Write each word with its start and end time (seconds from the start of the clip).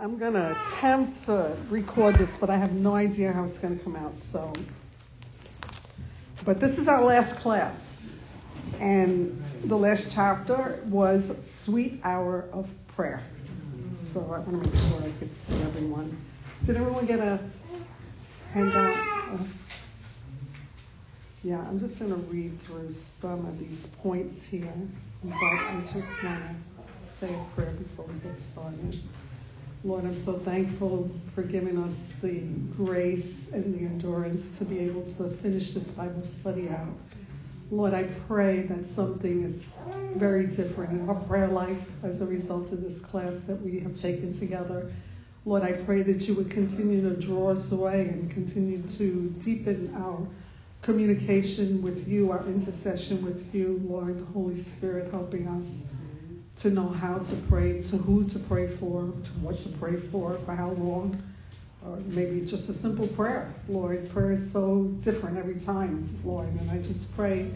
I'm 0.00 0.16
going 0.16 0.34
to 0.34 0.56
attempt 0.68 1.24
to 1.24 1.56
record 1.70 2.14
this, 2.14 2.36
but 2.36 2.50
I 2.50 2.56
have 2.56 2.72
no 2.72 2.94
idea 2.94 3.32
how 3.32 3.44
it's 3.46 3.58
going 3.58 3.76
to 3.76 3.82
come 3.82 3.96
out. 3.96 4.16
So, 4.16 4.52
but 6.44 6.60
this 6.60 6.78
is 6.78 6.86
our 6.86 7.02
last 7.02 7.34
class, 7.36 8.00
and 8.78 9.42
the 9.64 9.76
last 9.76 10.12
chapter 10.12 10.78
was 10.86 11.32
Sweet 11.44 12.00
Hour 12.04 12.44
of 12.52 12.70
Prayer. 12.94 13.24
So 14.12 14.20
I 14.20 14.38
want 14.38 14.62
to 14.62 14.70
make 14.70 14.74
sure 14.88 15.02
I 15.02 15.10
could 15.18 15.36
see 15.36 15.60
everyone. 15.62 16.16
Did 16.64 16.76
everyone 16.76 17.06
get 17.06 17.18
a 17.18 17.40
handout? 18.52 18.96
Yeah, 21.42 21.58
I'm 21.68 21.78
just 21.78 21.98
going 21.98 22.12
to 22.12 22.18
read 22.30 22.60
through 22.60 22.92
some 22.92 23.44
of 23.46 23.58
these 23.58 23.86
points 23.86 24.46
here, 24.46 24.72
but 25.24 25.34
I 25.34 25.80
just 25.92 26.22
want 26.22 26.40
to 26.40 27.10
say 27.18 27.34
a 27.34 27.54
prayer 27.56 27.72
before 27.72 28.04
we 28.04 28.14
get 28.20 28.38
started. 28.38 28.96
Lord, 29.84 30.04
I'm 30.04 30.14
so 30.14 30.32
thankful 30.32 31.08
for 31.36 31.42
giving 31.42 31.78
us 31.78 32.12
the 32.20 32.40
grace 32.76 33.50
and 33.52 33.72
the 33.72 33.86
endurance 33.86 34.58
to 34.58 34.64
be 34.64 34.80
able 34.80 35.04
to 35.04 35.30
finish 35.30 35.70
this 35.70 35.92
Bible 35.92 36.24
study 36.24 36.68
out. 36.68 36.88
Lord, 37.70 37.94
I 37.94 38.04
pray 38.26 38.62
that 38.62 38.84
something 38.84 39.44
is 39.44 39.76
very 40.16 40.48
different 40.48 40.92
in 40.92 41.08
our 41.08 41.14
prayer 41.14 41.46
life 41.46 41.92
as 42.02 42.20
a 42.20 42.26
result 42.26 42.72
of 42.72 42.82
this 42.82 42.98
class 42.98 43.42
that 43.42 43.60
we 43.60 43.78
have 43.78 43.94
taken 43.94 44.34
together. 44.36 44.90
Lord, 45.44 45.62
I 45.62 45.72
pray 45.72 46.02
that 46.02 46.26
you 46.26 46.34
would 46.34 46.50
continue 46.50 47.00
to 47.08 47.14
draw 47.14 47.50
us 47.50 47.70
away 47.70 48.08
and 48.08 48.28
continue 48.28 48.82
to 48.82 49.30
deepen 49.38 49.94
our 49.96 50.26
communication 50.82 51.82
with 51.82 52.08
you, 52.08 52.32
our 52.32 52.44
intercession 52.46 53.24
with 53.24 53.54
you, 53.54 53.80
Lord, 53.84 54.18
the 54.18 54.24
Holy 54.24 54.56
Spirit 54.56 55.12
helping 55.12 55.46
us 55.46 55.84
to 56.58 56.70
know 56.70 56.88
how 56.88 57.18
to 57.18 57.36
pray, 57.48 57.80
to 57.80 57.96
who 57.96 58.28
to 58.28 58.38
pray 58.38 58.66
for, 58.66 59.02
to 59.02 59.30
what 59.40 59.58
to 59.60 59.68
pray 59.68 59.96
for, 59.96 60.38
for 60.38 60.54
how 60.54 60.70
long, 60.70 61.22
or 61.86 61.96
maybe 62.06 62.40
just 62.44 62.68
a 62.68 62.72
simple 62.72 63.06
prayer. 63.08 63.52
Lord, 63.68 64.10
prayer 64.10 64.32
is 64.32 64.50
so 64.50 64.84
different 65.02 65.38
every 65.38 65.58
time, 65.58 66.08
Lord, 66.24 66.48
and 66.48 66.70
I 66.70 66.78
just 66.78 67.14
pray 67.14 67.50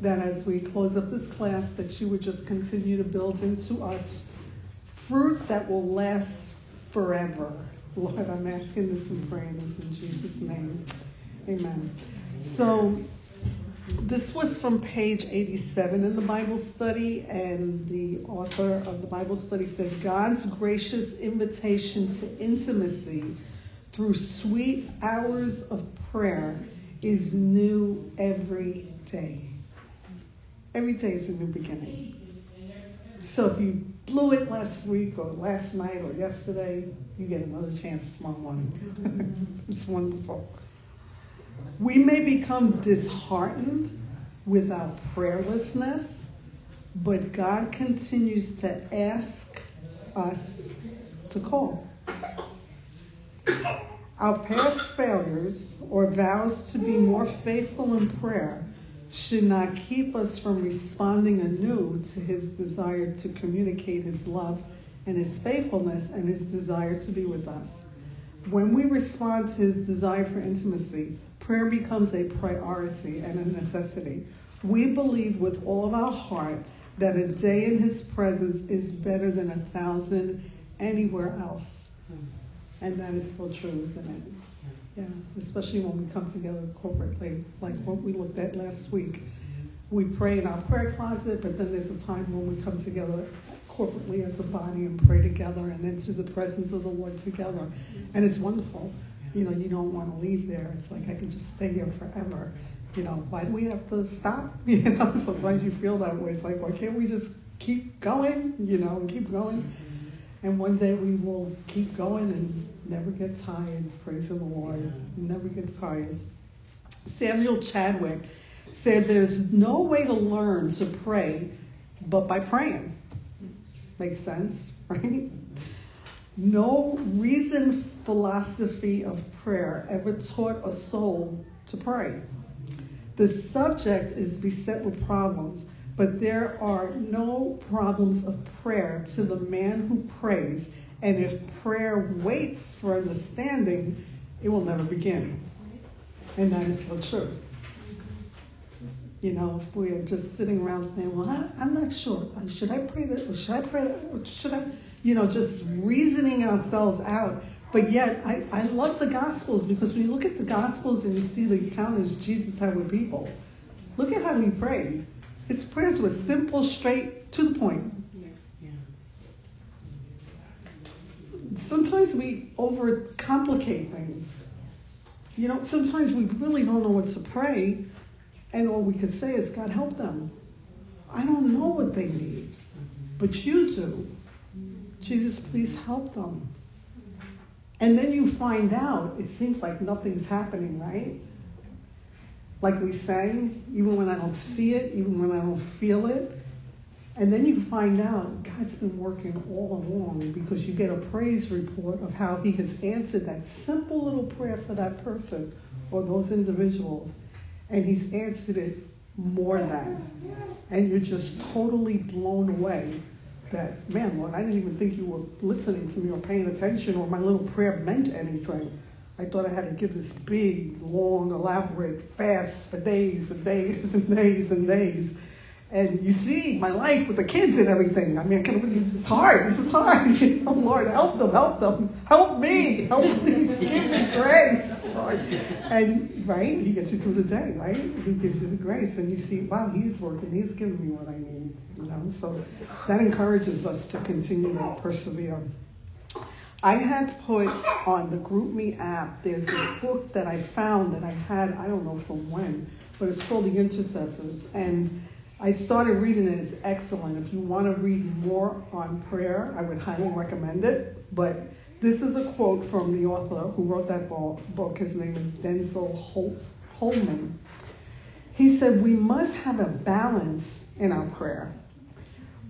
that 0.00 0.20
as 0.20 0.46
we 0.46 0.60
close 0.60 0.96
up 0.96 1.10
this 1.10 1.26
class, 1.26 1.72
that 1.72 2.00
you 2.00 2.08
would 2.08 2.22
just 2.22 2.46
continue 2.46 2.96
to 2.96 3.04
build 3.04 3.42
into 3.42 3.82
us 3.82 4.24
fruit 4.86 5.46
that 5.48 5.68
will 5.68 5.86
last 5.86 6.56
forever. 6.90 7.52
Lord, 7.96 8.28
I'm 8.30 8.46
asking 8.46 8.94
this 8.94 9.10
and 9.10 9.28
praying 9.30 9.58
this 9.58 9.78
in 9.78 9.92
Jesus' 9.92 10.40
name. 10.40 10.84
Amen. 11.48 11.94
So, 12.38 12.98
this 13.86 14.34
was 14.34 14.58
from 14.58 14.80
page 14.80 15.26
87 15.30 16.04
in 16.04 16.16
the 16.16 16.22
Bible 16.22 16.56
study, 16.56 17.26
and 17.28 17.86
the 17.86 18.20
author 18.26 18.82
of 18.86 19.02
the 19.02 19.06
Bible 19.06 19.36
study 19.36 19.66
said 19.66 20.02
God's 20.02 20.46
gracious 20.46 21.18
invitation 21.18 22.12
to 22.14 22.38
intimacy 22.38 23.36
through 23.92 24.14
sweet 24.14 24.88
hours 25.02 25.64
of 25.70 25.86
prayer 26.10 26.58
is 27.02 27.34
new 27.34 28.10
every 28.16 28.88
day. 29.04 29.50
Every 30.74 30.94
day 30.94 31.12
is 31.12 31.28
a 31.28 31.32
new 31.32 31.46
beginning. 31.46 32.44
So 33.18 33.46
if 33.46 33.60
you 33.60 33.84
blew 34.06 34.32
it 34.32 34.50
last 34.50 34.86
week 34.86 35.18
or 35.18 35.26
last 35.26 35.74
night 35.74 35.98
or 35.98 36.12
yesterday, 36.12 36.88
you 37.18 37.26
get 37.26 37.42
another 37.42 37.70
chance 37.70 38.16
tomorrow 38.16 38.38
morning. 38.38 39.64
it's 39.68 39.86
wonderful. 39.86 40.48
We 41.80 41.98
may 41.98 42.20
become 42.20 42.80
disheartened 42.80 43.98
with 44.46 44.70
our 44.70 44.94
prayerlessness, 45.14 46.26
but 46.94 47.32
God 47.32 47.72
continues 47.72 48.60
to 48.60 48.94
ask 48.94 49.60
us 50.14 50.68
to 51.30 51.40
call. 51.40 51.86
Our 54.18 54.38
past 54.38 54.92
failures 54.92 55.76
or 55.90 56.06
vows 56.10 56.72
to 56.72 56.78
be 56.78 56.96
more 56.96 57.26
faithful 57.26 57.94
in 57.96 58.08
prayer 58.08 58.64
should 59.10 59.44
not 59.44 59.74
keep 59.74 60.14
us 60.14 60.38
from 60.38 60.62
responding 60.62 61.40
anew 61.40 62.00
to 62.02 62.20
his 62.20 62.50
desire 62.50 63.10
to 63.12 63.28
communicate 63.30 64.04
his 64.04 64.26
love 64.26 64.62
and 65.06 65.16
his 65.16 65.38
faithfulness 65.38 66.10
and 66.10 66.28
his 66.28 66.42
desire 66.42 66.98
to 67.00 67.12
be 67.12 67.24
with 67.24 67.48
us. 67.48 67.84
When 68.50 68.74
we 68.74 68.84
respond 68.84 69.48
to 69.48 69.62
his 69.62 69.86
desire 69.86 70.24
for 70.24 70.40
intimacy, 70.40 71.18
prayer 71.44 71.66
becomes 71.66 72.14
a 72.14 72.24
priority 72.24 73.20
and 73.20 73.38
a 73.38 73.52
necessity. 73.52 74.26
We 74.62 74.94
believe 74.94 75.40
with 75.40 75.64
all 75.66 75.84
of 75.84 75.92
our 75.92 76.10
heart 76.10 76.64
that 76.98 77.16
a 77.16 77.28
day 77.28 77.66
in 77.66 77.78
his 77.78 78.00
presence 78.00 78.62
is 78.70 78.90
better 78.90 79.30
than 79.30 79.50
a 79.50 79.56
thousand 79.56 80.50
anywhere 80.80 81.36
else. 81.40 81.90
Mm-hmm. 82.10 82.84
And 82.84 82.98
that 82.98 83.14
is 83.14 83.36
so 83.36 83.48
true, 83.50 83.82
isn't 83.84 84.08
it? 84.08 84.32
Yeah, 84.96 85.04
especially 85.38 85.80
when 85.80 86.06
we 86.06 86.12
come 86.12 86.30
together 86.30 86.62
corporately, 86.82 87.42
like 87.60 87.74
what 87.84 88.00
we 88.00 88.12
looked 88.12 88.38
at 88.38 88.56
last 88.56 88.92
week. 88.92 89.22
Mm-hmm. 89.22 89.96
We 89.96 90.04
pray 90.04 90.38
in 90.38 90.46
our 90.46 90.60
prayer 90.62 90.92
closet, 90.92 91.42
but 91.42 91.58
then 91.58 91.72
there's 91.72 91.90
a 91.90 91.98
time 91.98 92.24
when 92.32 92.56
we 92.56 92.62
come 92.62 92.78
together 92.78 93.26
corporately 93.68 94.26
as 94.26 94.38
a 94.38 94.44
body 94.44 94.86
and 94.86 95.04
pray 95.06 95.20
together 95.20 95.62
and 95.62 95.84
into 95.84 96.12
the 96.12 96.30
presence 96.30 96.72
of 96.72 96.84
the 96.84 96.88
Lord 96.88 97.18
together. 97.18 97.58
Mm-hmm. 97.58 98.04
And 98.14 98.24
it's 98.24 98.38
wonderful. 98.38 98.92
You 99.34 99.44
know, 99.44 99.50
you 99.50 99.68
don't 99.68 99.92
want 99.92 100.14
to 100.14 100.26
leave 100.26 100.48
there. 100.48 100.72
It's 100.78 100.90
like 100.90 101.08
I 101.08 101.14
could 101.14 101.30
just 101.30 101.56
stay 101.56 101.72
here 101.72 101.86
forever. 101.86 102.52
You 102.94 103.02
know, 103.02 103.26
why 103.30 103.44
do 103.44 103.52
we 103.52 103.64
have 103.64 103.88
to 103.90 104.04
stop? 104.04 104.54
You 104.66 104.82
know, 104.82 105.12
sometimes 105.14 105.64
you 105.64 105.70
feel 105.70 105.98
that 105.98 106.16
way. 106.16 106.30
It's 106.30 106.44
like, 106.44 106.60
why 106.60 106.70
can't 106.70 106.94
we 106.94 107.06
just 107.06 107.32
keep 107.58 108.00
going? 108.00 108.54
You 108.58 108.78
know, 108.78 108.98
and 108.98 109.10
keep 109.10 109.30
going. 109.30 109.62
Mm-hmm. 109.62 110.46
And 110.46 110.58
one 110.58 110.76
day 110.76 110.94
we 110.94 111.16
will 111.16 111.54
keep 111.66 111.96
going 111.96 112.30
and 112.30 112.68
never 112.88 113.10
get 113.10 113.36
tired. 113.36 113.90
Praise 114.04 114.28
the 114.28 114.36
Lord. 114.36 114.92
Never 115.16 115.48
get 115.48 115.78
tired. 115.80 116.18
Samuel 117.06 117.58
Chadwick 117.58 118.20
said 118.72 119.08
there's 119.08 119.52
no 119.52 119.80
way 119.80 120.04
to 120.04 120.12
learn 120.12 120.70
to 120.70 120.86
pray 120.86 121.50
but 122.06 122.22
by 122.22 122.40
praying. 122.40 122.96
Makes 123.98 124.20
sense, 124.20 124.74
right? 124.88 125.30
No 126.36 126.98
reasoned 126.98 127.84
philosophy 128.04 129.04
of 129.04 129.22
prayer 129.42 129.86
ever 129.90 130.14
taught 130.14 130.60
a 130.64 130.72
soul 130.72 131.44
to 131.66 131.76
pray. 131.76 132.20
The 133.16 133.28
subject 133.28 134.16
is 134.16 134.38
beset 134.38 134.84
with 134.84 135.04
problems, 135.06 135.66
but 135.96 136.20
there 136.20 136.58
are 136.60 136.90
no 136.90 137.58
problems 137.70 138.24
of 138.24 138.44
prayer 138.62 139.04
to 139.14 139.22
the 139.22 139.36
man 139.36 139.86
who 139.88 140.02
prays, 140.20 140.70
and 141.02 141.22
if 141.22 141.40
prayer 141.62 142.12
waits 142.22 142.74
for 142.74 142.96
understanding, 142.96 144.04
it 144.42 144.48
will 144.48 144.64
never 144.64 144.82
begin. 144.82 145.40
And 146.36 146.52
that 146.52 146.62
is 146.62 146.84
so 146.86 147.00
true. 147.00 147.30
You 149.20 149.32
know, 149.32 149.58
if 149.62 149.74
we 149.74 149.90
are 149.90 150.02
just 150.02 150.36
sitting 150.36 150.60
around 150.60 150.84
saying, 150.84 151.16
well, 151.16 151.30
I, 151.30 151.62
am 151.62 151.72
not 151.72 151.92
sure. 151.92 152.28
Should 152.46 152.70
I 152.70 152.78
pray 152.80 153.04
that? 153.04 153.28
Or 153.28 153.34
should 153.34 153.54
I 153.54 153.62
pray 153.62 153.84
that? 153.84 154.00
Or 154.12 154.24
should 154.26 154.52
I? 154.52 154.66
You 155.02 155.14
know, 155.14 155.26
just 155.26 155.64
reasoning 155.76 156.44
ourselves 156.44 157.00
out. 157.00 157.42
But 157.74 157.90
yet, 157.90 158.24
I, 158.24 158.44
I 158.52 158.62
love 158.66 159.00
the 159.00 159.08
Gospels 159.08 159.66
because 159.66 159.94
when 159.94 160.04
you 160.04 160.12
look 160.12 160.24
at 160.24 160.38
the 160.38 160.44
Gospels 160.44 161.04
and 161.04 161.12
you 161.12 161.18
see 161.20 161.46
the 161.46 161.58
encounters 161.58 162.24
Jesus 162.24 162.56
had 162.56 162.76
with 162.76 162.88
people, 162.88 163.28
look 163.96 164.12
at 164.12 164.22
how 164.22 164.40
he 164.40 164.48
prayed. 164.48 165.04
His 165.48 165.64
prayers 165.64 165.98
were 165.98 166.08
simple, 166.08 166.62
straight, 166.62 167.32
to 167.32 167.48
the 167.48 167.58
point. 167.58 167.92
Sometimes 171.56 172.14
we 172.14 172.52
overcomplicate 172.58 173.90
things. 173.90 174.44
You 175.36 175.48
know, 175.48 175.64
sometimes 175.64 176.12
we 176.12 176.26
really 176.26 176.62
don't 176.62 176.84
know 176.84 176.90
what 176.90 177.08
to 177.08 177.18
pray 177.18 177.84
and 178.52 178.68
all 178.68 178.82
we 178.82 178.94
can 178.94 179.08
say 179.08 179.34
is, 179.34 179.50
God, 179.50 179.70
help 179.70 179.96
them. 179.96 180.30
I 181.12 181.24
don't 181.24 181.58
know 181.58 181.66
what 181.66 181.92
they 181.92 182.06
need, 182.06 182.54
but 183.18 183.44
you 183.44 183.74
do. 183.74 184.16
Jesus, 185.00 185.40
please 185.40 185.74
help 185.74 186.14
them. 186.14 186.53
And 187.80 187.98
then 187.98 188.12
you 188.12 188.30
find 188.30 188.72
out 188.72 189.16
it 189.18 189.28
seems 189.28 189.62
like 189.62 189.80
nothing's 189.80 190.26
happening, 190.26 190.78
right? 190.78 191.20
Like 192.62 192.80
we 192.80 192.92
sang, 192.92 193.64
even 193.72 193.96
when 193.96 194.08
I 194.08 194.14
don't 194.16 194.34
see 194.34 194.74
it, 194.74 194.94
even 194.94 195.20
when 195.20 195.38
I 195.38 195.42
don't 195.42 195.58
feel 195.58 196.06
it. 196.06 196.32
And 197.16 197.32
then 197.32 197.46
you 197.46 197.60
find 197.60 198.00
out 198.00 198.42
God's 198.42 198.74
been 198.76 198.98
working 198.98 199.40
all 199.50 199.84
along 199.86 200.32
because 200.32 200.66
you 200.66 200.74
get 200.74 200.90
a 200.90 200.96
praise 200.96 201.50
report 201.50 202.02
of 202.02 202.12
how 202.14 202.36
He 202.36 202.52
has 202.52 202.82
answered 202.82 203.26
that 203.26 203.46
simple 203.46 204.04
little 204.04 204.24
prayer 204.24 204.56
for 204.56 204.74
that 204.74 205.04
person 205.04 205.54
or 205.90 206.02
those 206.02 206.32
individuals 206.32 207.16
and 207.70 207.84
he's 207.84 208.12
answered 208.12 208.56
it 208.56 208.78
more 209.16 209.58
than. 209.58 210.10
And 210.70 210.88
you're 210.88 211.00
just 211.00 211.40
totally 211.52 211.98
blown 211.98 212.48
away 212.50 213.00
that, 213.54 213.88
man, 213.88 214.18
Lord, 214.18 214.34
I 214.34 214.40
didn't 214.40 214.58
even 214.58 214.76
think 214.76 214.96
you 214.96 215.06
were 215.06 215.22
listening 215.40 215.88
to 215.94 216.00
me 216.00 216.10
or 216.10 216.18
paying 216.18 216.46
attention 216.48 216.96
or 216.96 217.06
my 217.06 217.18
little 217.18 217.46
prayer 217.48 217.78
meant 217.78 218.12
anything. 218.12 218.78
I 219.18 219.24
thought 219.24 219.46
I 219.46 219.48
had 219.48 219.66
to 219.66 219.70
give 219.70 219.94
this 219.94 220.12
big, 220.12 220.82
long, 220.82 221.30
elaborate 221.30 222.02
fast 222.02 222.66
for 222.66 222.80
days 222.80 223.30
and 223.30 223.44
days 223.44 223.94
and 223.94 224.14
days 224.14 224.50
and 224.50 224.66
days. 224.66 225.16
And 225.70 226.04
you 226.04 226.12
see 226.12 226.58
my 226.58 226.70
life 226.70 227.08
with 227.08 227.16
the 227.16 227.24
kids 227.24 227.58
and 227.58 227.68
everything. 227.68 228.18
I 228.18 228.24
mean, 228.24 228.40
I 228.40 228.42
can, 228.42 228.78
this 228.78 228.94
is 228.94 229.06
hard. 229.06 229.52
This 229.52 229.58
is 229.58 229.72
hard. 229.72 230.08
You 230.20 230.40
know, 230.40 230.52
Lord, 230.52 230.88
help 230.88 231.18
them, 231.18 231.30
help 231.30 231.60
them, 231.60 231.94
help 232.06 232.38
me, 232.38 232.86
help 232.86 233.04
me, 233.22 233.46
give 233.46 233.60
me 233.60 234.10
grace, 234.12 234.73
Lord. 234.94 235.20
And 235.70 236.26
right, 236.26 236.58
He 236.58 236.72
gets 236.72 236.92
you 236.92 236.98
through 236.98 237.14
the 237.14 237.24
day, 237.24 237.52
right? 237.56 237.76
He 237.76 238.12
gives 238.12 238.40
you 238.42 238.48
the 238.48 238.56
grace, 238.56 238.98
and 238.98 239.10
you 239.10 239.16
see, 239.16 239.42
wow, 239.42 239.68
He's 239.68 239.98
working. 240.00 240.30
He's 240.30 240.52
giving 240.54 240.80
me 240.80 240.92
what 240.92 241.08
I 241.08 241.18
need. 241.18 241.56
You 241.76 241.84
know, 241.84 242.10
so 242.10 242.44
that 242.86 243.00
encourages 243.00 243.66
us 243.66 243.86
to 243.88 243.98
continue 244.00 244.52
to 244.54 244.76
persevere. 244.80 245.40
I 246.62 246.76
had 246.76 247.20
put 247.26 247.48
on 247.86 248.08
the 248.08 248.16
GroupMe 248.16 248.80
app, 248.80 249.22
there's 249.22 249.46
a 249.48 249.78
book 249.82 250.14
that 250.14 250.26
I 250.26 250.40
found 250.40 250.94
that 250.94 251.04
I 251.04 251.10
had, 251.10 251.52
I 251.56 251.66
don't 251.66 251.84
know 251.84 251.98
from 251.98 252.30
when, 252.30 252.70
but 252.98 253.10
it's 253.10 253.22
called 253.24 253.44
The 253.44 253.58
Intercessors. 253.58 254.54
And 254.54 255.04
I 255.40 255.52
started 255.52 255.98
reading 255.98 256.26
it. 256.26 256.38
It's 256.38 256.54
excellent. 256.62 257.22
If 257.22 257.34
you 257.34 257.40
want 257.40 257.66
to 257.66 257.82
read 257.82 258.16
more 258.24 258.64
on 258.72 259.02
prayer, 259.10 259.54
I 259.58 259.60
would 259.60 259.76
highly 259.76 260.08
recommend 260.08 260.64
it. 260.64 261.04
But 261.14 261.42
this 261.84 262.00
is 262.00 262.16
a 262.16 262.32
quote 262.32 262.64
from 262.64 262.98
the 262.98 263.06
author 263.06 263.50
who 263.50 263.64
wrote 263.64 263.88
that 263.88 264.08
book. 264.08 264.78
His 264.78 264.96
name 264.96 265.14
is 265.16 265.28
Denzel 265.32 265.94
Holtz, 265.94 266.54
Holman. 266.78 267.38
He 268.32 268.56
said, 268.56 268.82
We 268.82 268.94
must 268.94 269.36
have 269.36 269.60
a 269.60 269.66
balance 269.66 270.66
in 270.78 270.92
our 270.92 271.04
prayer. 271.10 271.52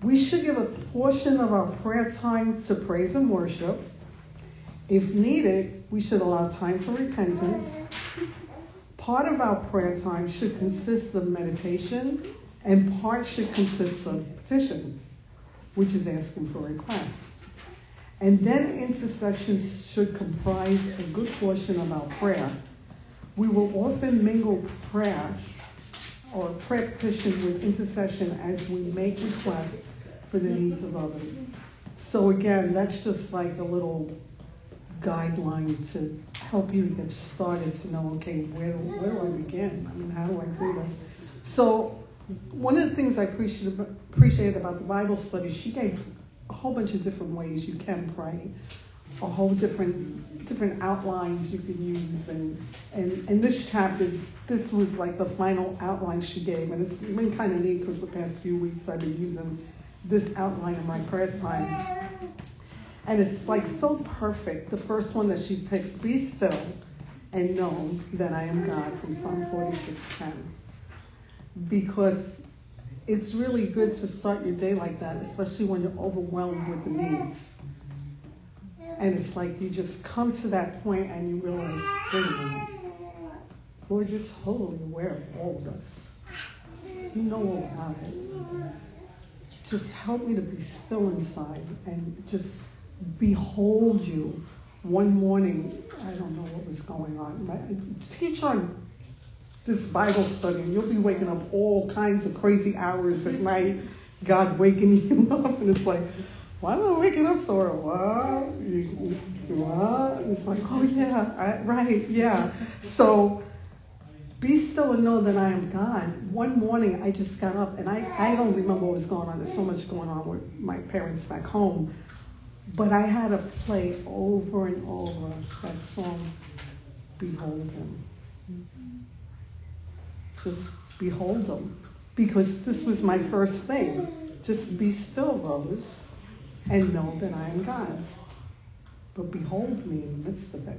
We 0.05 0.17
should 0.17 0.43
give 0.43 0.57
a 0.57 0.67
portion 0.93 1.41
of 1.41 1.53
our 1.53 1.67
prayer 1.67 2.13
time 2.13 2.63
to 2.65 2.77
praise 2.77 3.17
and 3.17 3.29
worship. 3.29 3.81
If 4.89 5.15
needed, 5.15 5.83
we 5.91 6.01
should 6.01 6.21
allow 6.21 6.49
time 6.49 6.79
for 6.79 6.93
repentance. 6.93 7.69
Part 8.99 9.27
of 9.27 9.41
our 9.41 9.57
prayer 9.65 9.99
time 9.99 10.29
should 10.29 10.57
consist 10.59 11.13
of 11.17 11.27
meditation 11.27 12.25
and 12.65 13.01
part 13.01 13.27
should 13.27 13.53
consist 13.53 14.07
of 14.07 14.25
petition, 14.37 15.01
which 15.75 15.93
is 15.93 16.07
asking 16.07 16.53
for 16.53 16.61
requests. 16.61 17.34
And 18.21 18.39
then 18.41 18.79
intercession 18.79 19.61
should 19.61 20.15
comprise 20.15 20.87
a 20.99 21.03
good 21.13 21.31
portion 21.33 21.81
of 21.81 21.93
our 21.93 22.07
prayer. 22.19 22.51
We 23.37 23.49
will 23.49 23.77
often 23.85 24.25
mingle 24.25 24.65
prayer 24.91 25.35
or 26.33 26.49
prayer 26.67 26.91
petition 26.91 27.33
with 27.45 27.63
intercession 27.63 28.39
as 28.41 28.69
we 28.69 28.81
make 28.81 29.19
requests 29.21 29.83
for 30.31 30.39
the 30.39 30.51
needs 30.51 30.85
of 30.85 30.97
others. 30.97 31.45
So 31.97 32.31
again, 32.31 32.73
that's 32.73 33.05
just 33.05 33.33
like 33.33 33.59
a 33.59 33.65
little 33.65 34.11
guideline 35.01 35.93
to 35.93 36.23
help 36.39 36.73
you 36.73 36.87
get 36.87 37.13
started 37.13 37.75
to 37.75 37.93
know, 37.93 38.13
okay, 38.17 38.43
where, 38.45 38.73
where 38.73 39.11
do 39.11 39.21
I 39.21 39.43
begin? 39.43 39.89
I 39.91 39.95
mean, 39.97 40.11
how 40.11 40.27
do 40.27 40.41
I 40.41 40.45
do 40.45 40.73
this? 40.75 40.99
So 41.43 41.99
one 42.53 42.79
of 42.79 42.89
the 42.89 42.97
things 42.97 43.19
I 43.19 43.25
appreciate 43.25 44.57
about 44.57 44.79
the 44.79 44.85
Bible 44.85 45.17
study, 45.17 45.51
she 45.51 45.71
gave 45.73 46.01
a 46.51 46.53
whole 46.53 46.75
bunch 46.75 46.95
of 46.95 47.03
different 47.03 47.35
ways 47.35 47.69
you 47.69 47.75
can 47.75 48.09
pray, 48.11 48.51
a 49.23 49.27
whole 49.27 49.55
different 49.55 50.47
different 50.47 50.83
outlines 50.83 51.53
you 51.53 51.59
can 51.59 51.83
use, 51.83 52.29
and 52.29 52.61
and 52.93 53.29
and 53.29 53.43
this 53.43 53.71
chapter, 53.71 54.11
this 54.47 54.73
was 54.73 54.97
like 54.99 55.19
the 55.19 55.25
final 55.25 55.77
outline 55.81 56.21
she 56.21 56.41
gave, 56.41 56.71
and 56.71 56.87
it's 56.87 57.01
been 57.01 57.35
kind 57.37 57.53
of 57.53 57.61
neat 57.61 57.81
because 57.81 58.01
the 58.01 58.07
past 58.07 58.41
few 58.41 58.57
weeks 58.57 58.89
I've 58.89 59.01
been 59.01 59.21
using 59.21 59.67
this 60.05 60.35
outline 60.37 60.75
in 60.75 60.87
my 60.87 61.01
prayer 61.01 61.31
time, 61.33 62.35
and 63.07 63.21
it's 63.21 63.49
like 63.49 63.67
so 63.67 63.97
perfect. 64.19 64.71
The 64.71 64.77
first 64.77 65.15
one 65.15 65.29
that 65.29 65.39
she 65.39 65.57
picks, 65.57 65.97
be 65.97 66.19
still 66.19 66.59
and 67.33 67.57
know 67.57 67.91
that 68.15 68.33
I 68.33 68.45
am 68.45 68.65
God 68.65 68.93
from 69.01 69.13
Psalm 69.13 69.45
46:10 69.47 70.33
because 71.69 72.44
it's 73.07 73.35
really 73.35 73.67
good 73.67 73.93
to 73.93 74.07
start 74.07 74.45
your 74.45 74.55
day 74.55 74.75
like 74.75 74.99
that, 75.01 75.17
especially 75.17 75.67
when 75.67 75.83
you're 75.83 75.99
overwhelmed 75.99 76.69
with 76.69 76.85
the 76.85 76.91
needs. 76.91 77.59
And 78.99 79.15
it's 79.15 79.37
like 79.37 79.61
you 79.61 79.69
just 79.71 80.03
come 80.05 80.33
to 80.33 80.49
that 80.49 80.83
point 80.83 81.11
and 81.11 81.29
you 81.29 81.37
realize, 81.37 81.83
wait 82.13 82.25
a 82.25 82.31
minute, 82.31 82.69
Lord, 83.91 84.09
you're 84.09 84.23
totally 84.45 84.77
aware 84.77 85.09
of 85.09 85.41
all 85.41 85.57
of 85.57 85.65
this. 85.65 86.13
You 87.15 87.23
know 87.23 87.37
all 87.37 87.71
about 87.75 87.97
it. 88.03 88.71
Just 89.69 89.93
help 89.93 90.27
me 90.27 90.35
to 90.35 90.43
be 90.43 90.61
still 90.61 91.09
inside 91.11 91.65
and 91.87 92.23
just 92.29 92.59
behold 93.19 94.01
you. 94.03 94.43
One 94.83 95.15
morning, 95.15 95.83
I 96.07 96.13
don't 96.13 96.37
know 96.37 96.43
what 96.43 96.67
was 96.67 96.83
going 96.83 97.19
on. 97.19 97.97
teach 98.11 98.43
on 98.43 98.84
this 99.67 99.87
Bible 99.87 100.25
study, 100.25 100.61
and 100.61 100.73
you'll 100.73 100.89
be 100.89 100.99
waking 100.99 101.29
up 101.29 101.53
all 101.53 101.91
kinds 101.91 102.27
of 102.27 102.35
crazy 102.35 102.77
hours 102.77 103.27
at 103.27 103.41
night, 103.41 103.77
God 104.25 104.59
waking 104.59 105.09
you 105.29 105.35
up, 105.35 105.61
and 105.61 105.71
it's 105.75 105.87
like, 105.87 106.01
why 106.61 106.75
am 106.75 106.83
I 106.83 106.99
waking 106.99 107.27
up 107.27 107.39
so 107.39 107.61
early? 107.61 107.79
What? 107.79 108.61
You, 108.61 108.85
what? 109.55 110.23
It's 110.27 110.47
like, 110.47 110.61
oh 110.71 110.83
yeah, 110.83 111.33
I, 111.37 111.63
right, 111.63 112.09
yeah. 112.09 112.53
So 112.81 113.43
be 114.41 114.57
still 114.57 114.93
and 114.93 115.05
know 115.05 115.21
that 115.23 115.37
I 115.37 115.51
am 115.51 115.71
God. 115.71 116.33
One 116.33 116.59
morning 116.59 117.03
I 117.03 117.11
just 117.11 117.41
got 117.41 117.57
up 117.57 117.79
and 117.79 117.89
I, 117.89 118.07
I 118.19 118.37
don't 118.37 118.55
remember 118.55 118.87
what 118.87 118.93
was 118.93 119.07
going 119.07 119.29
on. 119.29 119.39
There's 119.39 119.55
so 119.55 119.65
much 119.65 119.89
going 119.89 120.09
on 120.09 120.27
with 120.29 120.59
my 120.59 120.79
parents 120.79 121.25
back 121.25 121.43
home. 121.43 121.95
But 122.75 122.93
I 122.93 123.03
had 123.03 123.29
to 123.29 123.39
play 123.67 124.03
over 124.07 124.67
and 124.67 124.87
over 124.89 125.35
that 125.63 125.75
song, 125.75 126.19
Behold 127.19 127.71
Him 127.71 128.05
just 130.45 130.99
behold 130.99 131.47
them. 131.47 131.75
Because 132.15 132.65
this 132.65 132.85
was 132.85 133.03
my 133.03 133.19
first 133.19 133.65
thing. 133.65 134.07
Just 134.45 134.79
be 134.79 134.93
still, 134.93 135.39
Rose, 135.39 136.15
and 136.71 136.95
know 136.95 137.17
that 137.21 137.35
I 137.35 137.49
am 137.49 137.65
God. 137.65 138.05
But 139.15 139.33
behold 139.33 139.85
me 139.87 140.05
in 140.05 140.23
the 140.23 140.31
midst 140.31 140.55
of 140.55 140.69
it. 140.69 140.79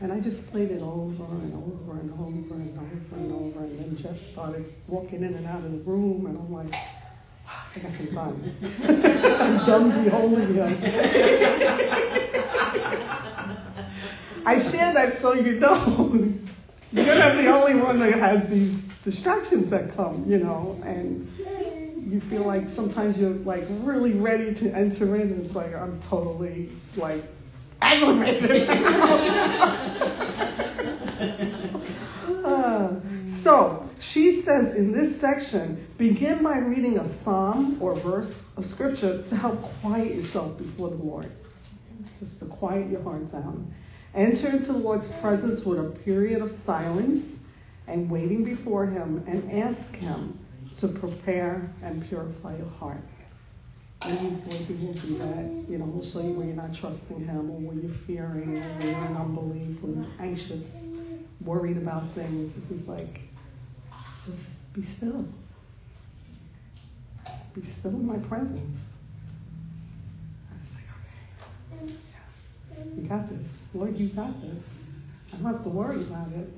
And 0.00 0.12
I 0.12 0.20
just 0.20 0.50
played 0.50 0.70
it 0.70 0.80
over 0.80 1.24
and 1.24 1.54
over 1.54 1.98
and 2.00 2.12
over 2.12 2.54
and 2.54 2.78
over 2.78 3.16
and 3.16 3.32
over. 3.32 3.60
And 3.60 3.78
then 3.78 3.96
Jeff 3.96 4.16
started 4.16 4.72
walking 4.86 5.22
in 5.22 5.34
and 5.34 5.46
out 5.46 5.64
of 5.64 5.72
the 5.72 5.78
room, 5.90 6.26
and 6.26 6.38
I'm 6.38 6.52
like, 6.52 6.72
ah, 7.46 7.68
I 7.74 7.78
guess 7.80 8.00
I'm 8.00 8.14
done. 8.14 8.54
I'm 8.88 9.66
done 9.66 10.04
beholding 10.04 10.54
him. 10.54 10.78
I 14.46 14.58
share 14.58 14.94
that 14.94 15.12
so 15.14 15.34
you 15.34 15.60
know 15.60 16.32
you're 16.92 17.18
not 17.18 17.36
the 17.36 17.48
only 17.48 17.80
one 17.80 17.98
that 18.00 18.12
has 18.14 18.48
these 18.48 18.84
distractions 19.02 19.70
that 19.70 19.94
come, 19.94 20.24
you 20.26 20.38
know, 20.38 20.80
and 20.84 21.28
you 22.06 22.20
feel 22.20 22.42
like 22.42 22.70
sometimes 22.70 23.18
you're 23.18 23.30
like 23.30 23.64
really 23.82 24.14
ready 24.14 24.54
to 24.54 24.70
enter 24.70 25.16
in, 25.16 25.22
and 25.22 25.44
it's 25.44 25.54
like 25.54 25.74
I'm 25.74 26.00
totally 26.00 26.70
like 26.96 27.24
aggravated. 27.82 28.68
uh, 32.44 33.00
so 33.28 33.88
she 34.00 34.42
says 34.42 34.74
in 34.74 34.92
this 34.92 35.20
section, 35.20 35.84
begin 35.98 36.42
by 36.42 36.58
reading 36.58 36.98
a 36.98 37.04
psalm 37.04 37.76
or 37.80 37.94
verse 37.96 38.56
of 38.56 38.64
scripture 38.64 39.22
to 39.22 39.36
help 39.36 39.60
quiet 39.80 40.14
yourself 40.14 40.56
before 40.56 40.88
the 40.88 40.96
Lord, 40.96 41.30
just 42.18 42.38
to 42.38 42.46
quiet 42.46 42.90
your 42.90 43.02
heart 43.02 43.30
down. 43.30 43.74
Enter 44.14 44.48
into 44.48 44.72
the 44.72 44.78
Lord's 44.78 45.08
presence 45.08 45.64
with 45.64 45.78
a 45.78 45.90
period 45.90 46.40
of 46.40 46.50
silence 46.50 47.38
and 47.86 48.10
waiting 48.10 48.44
before 48.44 48.86
Him 48.86 49.22
and 49.26 49.50
ask 49.52 49.94
Him 49.96 50.38
to 50.78 50.88
prepare 50.88 51.68
and 51.82 52.06
purify 52.08 52.56
your 52.56 52.68
heart. 52.68 53.02
And 54.02 54.20
usually 54.20 54.56
He 54.58 54.86
will 54.86 54.94
do 54.94 55.18
that. 55.18 55.64
You 55.68 55.78
know, 55.78 55.86
He'll 55.86 56.02
show 56.02 56.20
you 56.20 56.32
where 56.32 56.46
you're 56.46 56.56
not 56.56 56.74
trusting 56.74 57.24
Him 57.24 57.50
or 57.50 57.58
where 57.58 57.76
you're 57.76 57.90
fearing 57.90 58.58
or 58.58 58.60
where 58.60 58.90
you're 58.90 59.06
in 59.06 59.16
unbelief 59.16 59.82
or 59.82 59.90
you're 59.90 60.06
anxious, 60.20 60.62
worried 61.44 61.76
about 61.76 62.08
things. 62.08 62.54
He's 62.68 62.88
like, 62.88 63.20
just 64.24 64.72
be 64.72 64.82
still. 64.82 65.24
Be 67.54 67.62
still 67.62 67.92
in 67.92 68.06
my 68.06 68.18
presence. 68.18 68.97
You 72.96 73.02
got 73.08 73.28
this. 73.28 73.68
Lord, 73.74 73.96
you 73.96 74.08
got 74.08 74.40
this. 74.40 74.90
I 75.32 75.36
don't 75.36 75.52
have 75.52 75.62
to 75.64 75.68
worry 75.68 76.00
about 76.02 76.28
it. 76.32 76.48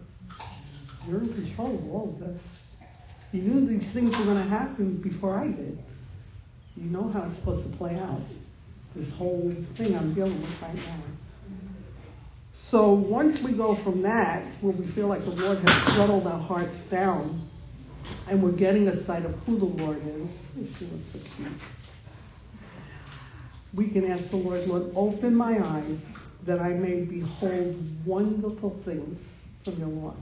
You're 1.09 1.21
in 1.21 1.33
control 1.33 1.75
of 1.75 1.91
all 1.91 2.09
of 2.11 2.21
this. 2.21 2.67
You 3.33 3.43
knew 3.43 3.67
these 3.67 3.93
things 3.93 4.19
were 4.19 4.25
going 4.25 4.43
to 4.43 4.49
happen 4.49 4.97
before 4.97 5.37
I 5.37 5.49
did. 5.49 5.79
You 6.77 6.91
know 6.91 7.09
how 7.09 7.25
it's 7.25 7.35
supposed 7.35 7.71
to 7.71 7.77
play 7.77 7.97
out. 7.97 8.21
This 8.95 9.13
whole 9.13 9.55
thing 9.75 9.97
I'm 9.97 10.13
dealing 10.15 10.41
with 10.41 10.63
right 10.63 10.75
now. 10.75 11.03
So 12.53 12.93
once 12.93 13.41
we 13.41 13.53
go 13.53 13.75
from 13.75 14.03
that, 14.03 14.45
where 14.61 14.73
we 14.73 14.87
feel 14.87 15.07
like 15.07 15.25
the 15.25 15.31
Lord 15.31 15.59
has 15.59 15.95
settled 15.95 16.27
our 16.27 16.39
hearts 16.39 16.81
down, 16.85 17.49
and 18.29 18.43
we're 18.43 18.53
getting 18.53 18.89
a 18.89 18.95
sight 18.95 19.25
of 19.25 19.39
who 19.41 19.59
the 19.59 19.65
Lord 19.65 20.01
is, 20.07 20.31
see 20.31 20.87
what's 20.87 21.07
so 21.07 21.19
cute 21.37 21.53
we 23.75 23.89
can 23.89 24.11
ask 24.11 24.31
the 24.31 24.37
Lord, 24.37 24.67
Lord, 24.67 24.93
open 24.97 25.35
my 25.35 25.65
eyes 25.65 26.13
that 26.45 26.59
I 26.59 26.71
may 26.71 27.05
behold 27.05 27.77
wonderful 28.05 28.71
things 28.71 29.37
from 29.65 29.79
your 29.79 29.89
law. 29.89 30.15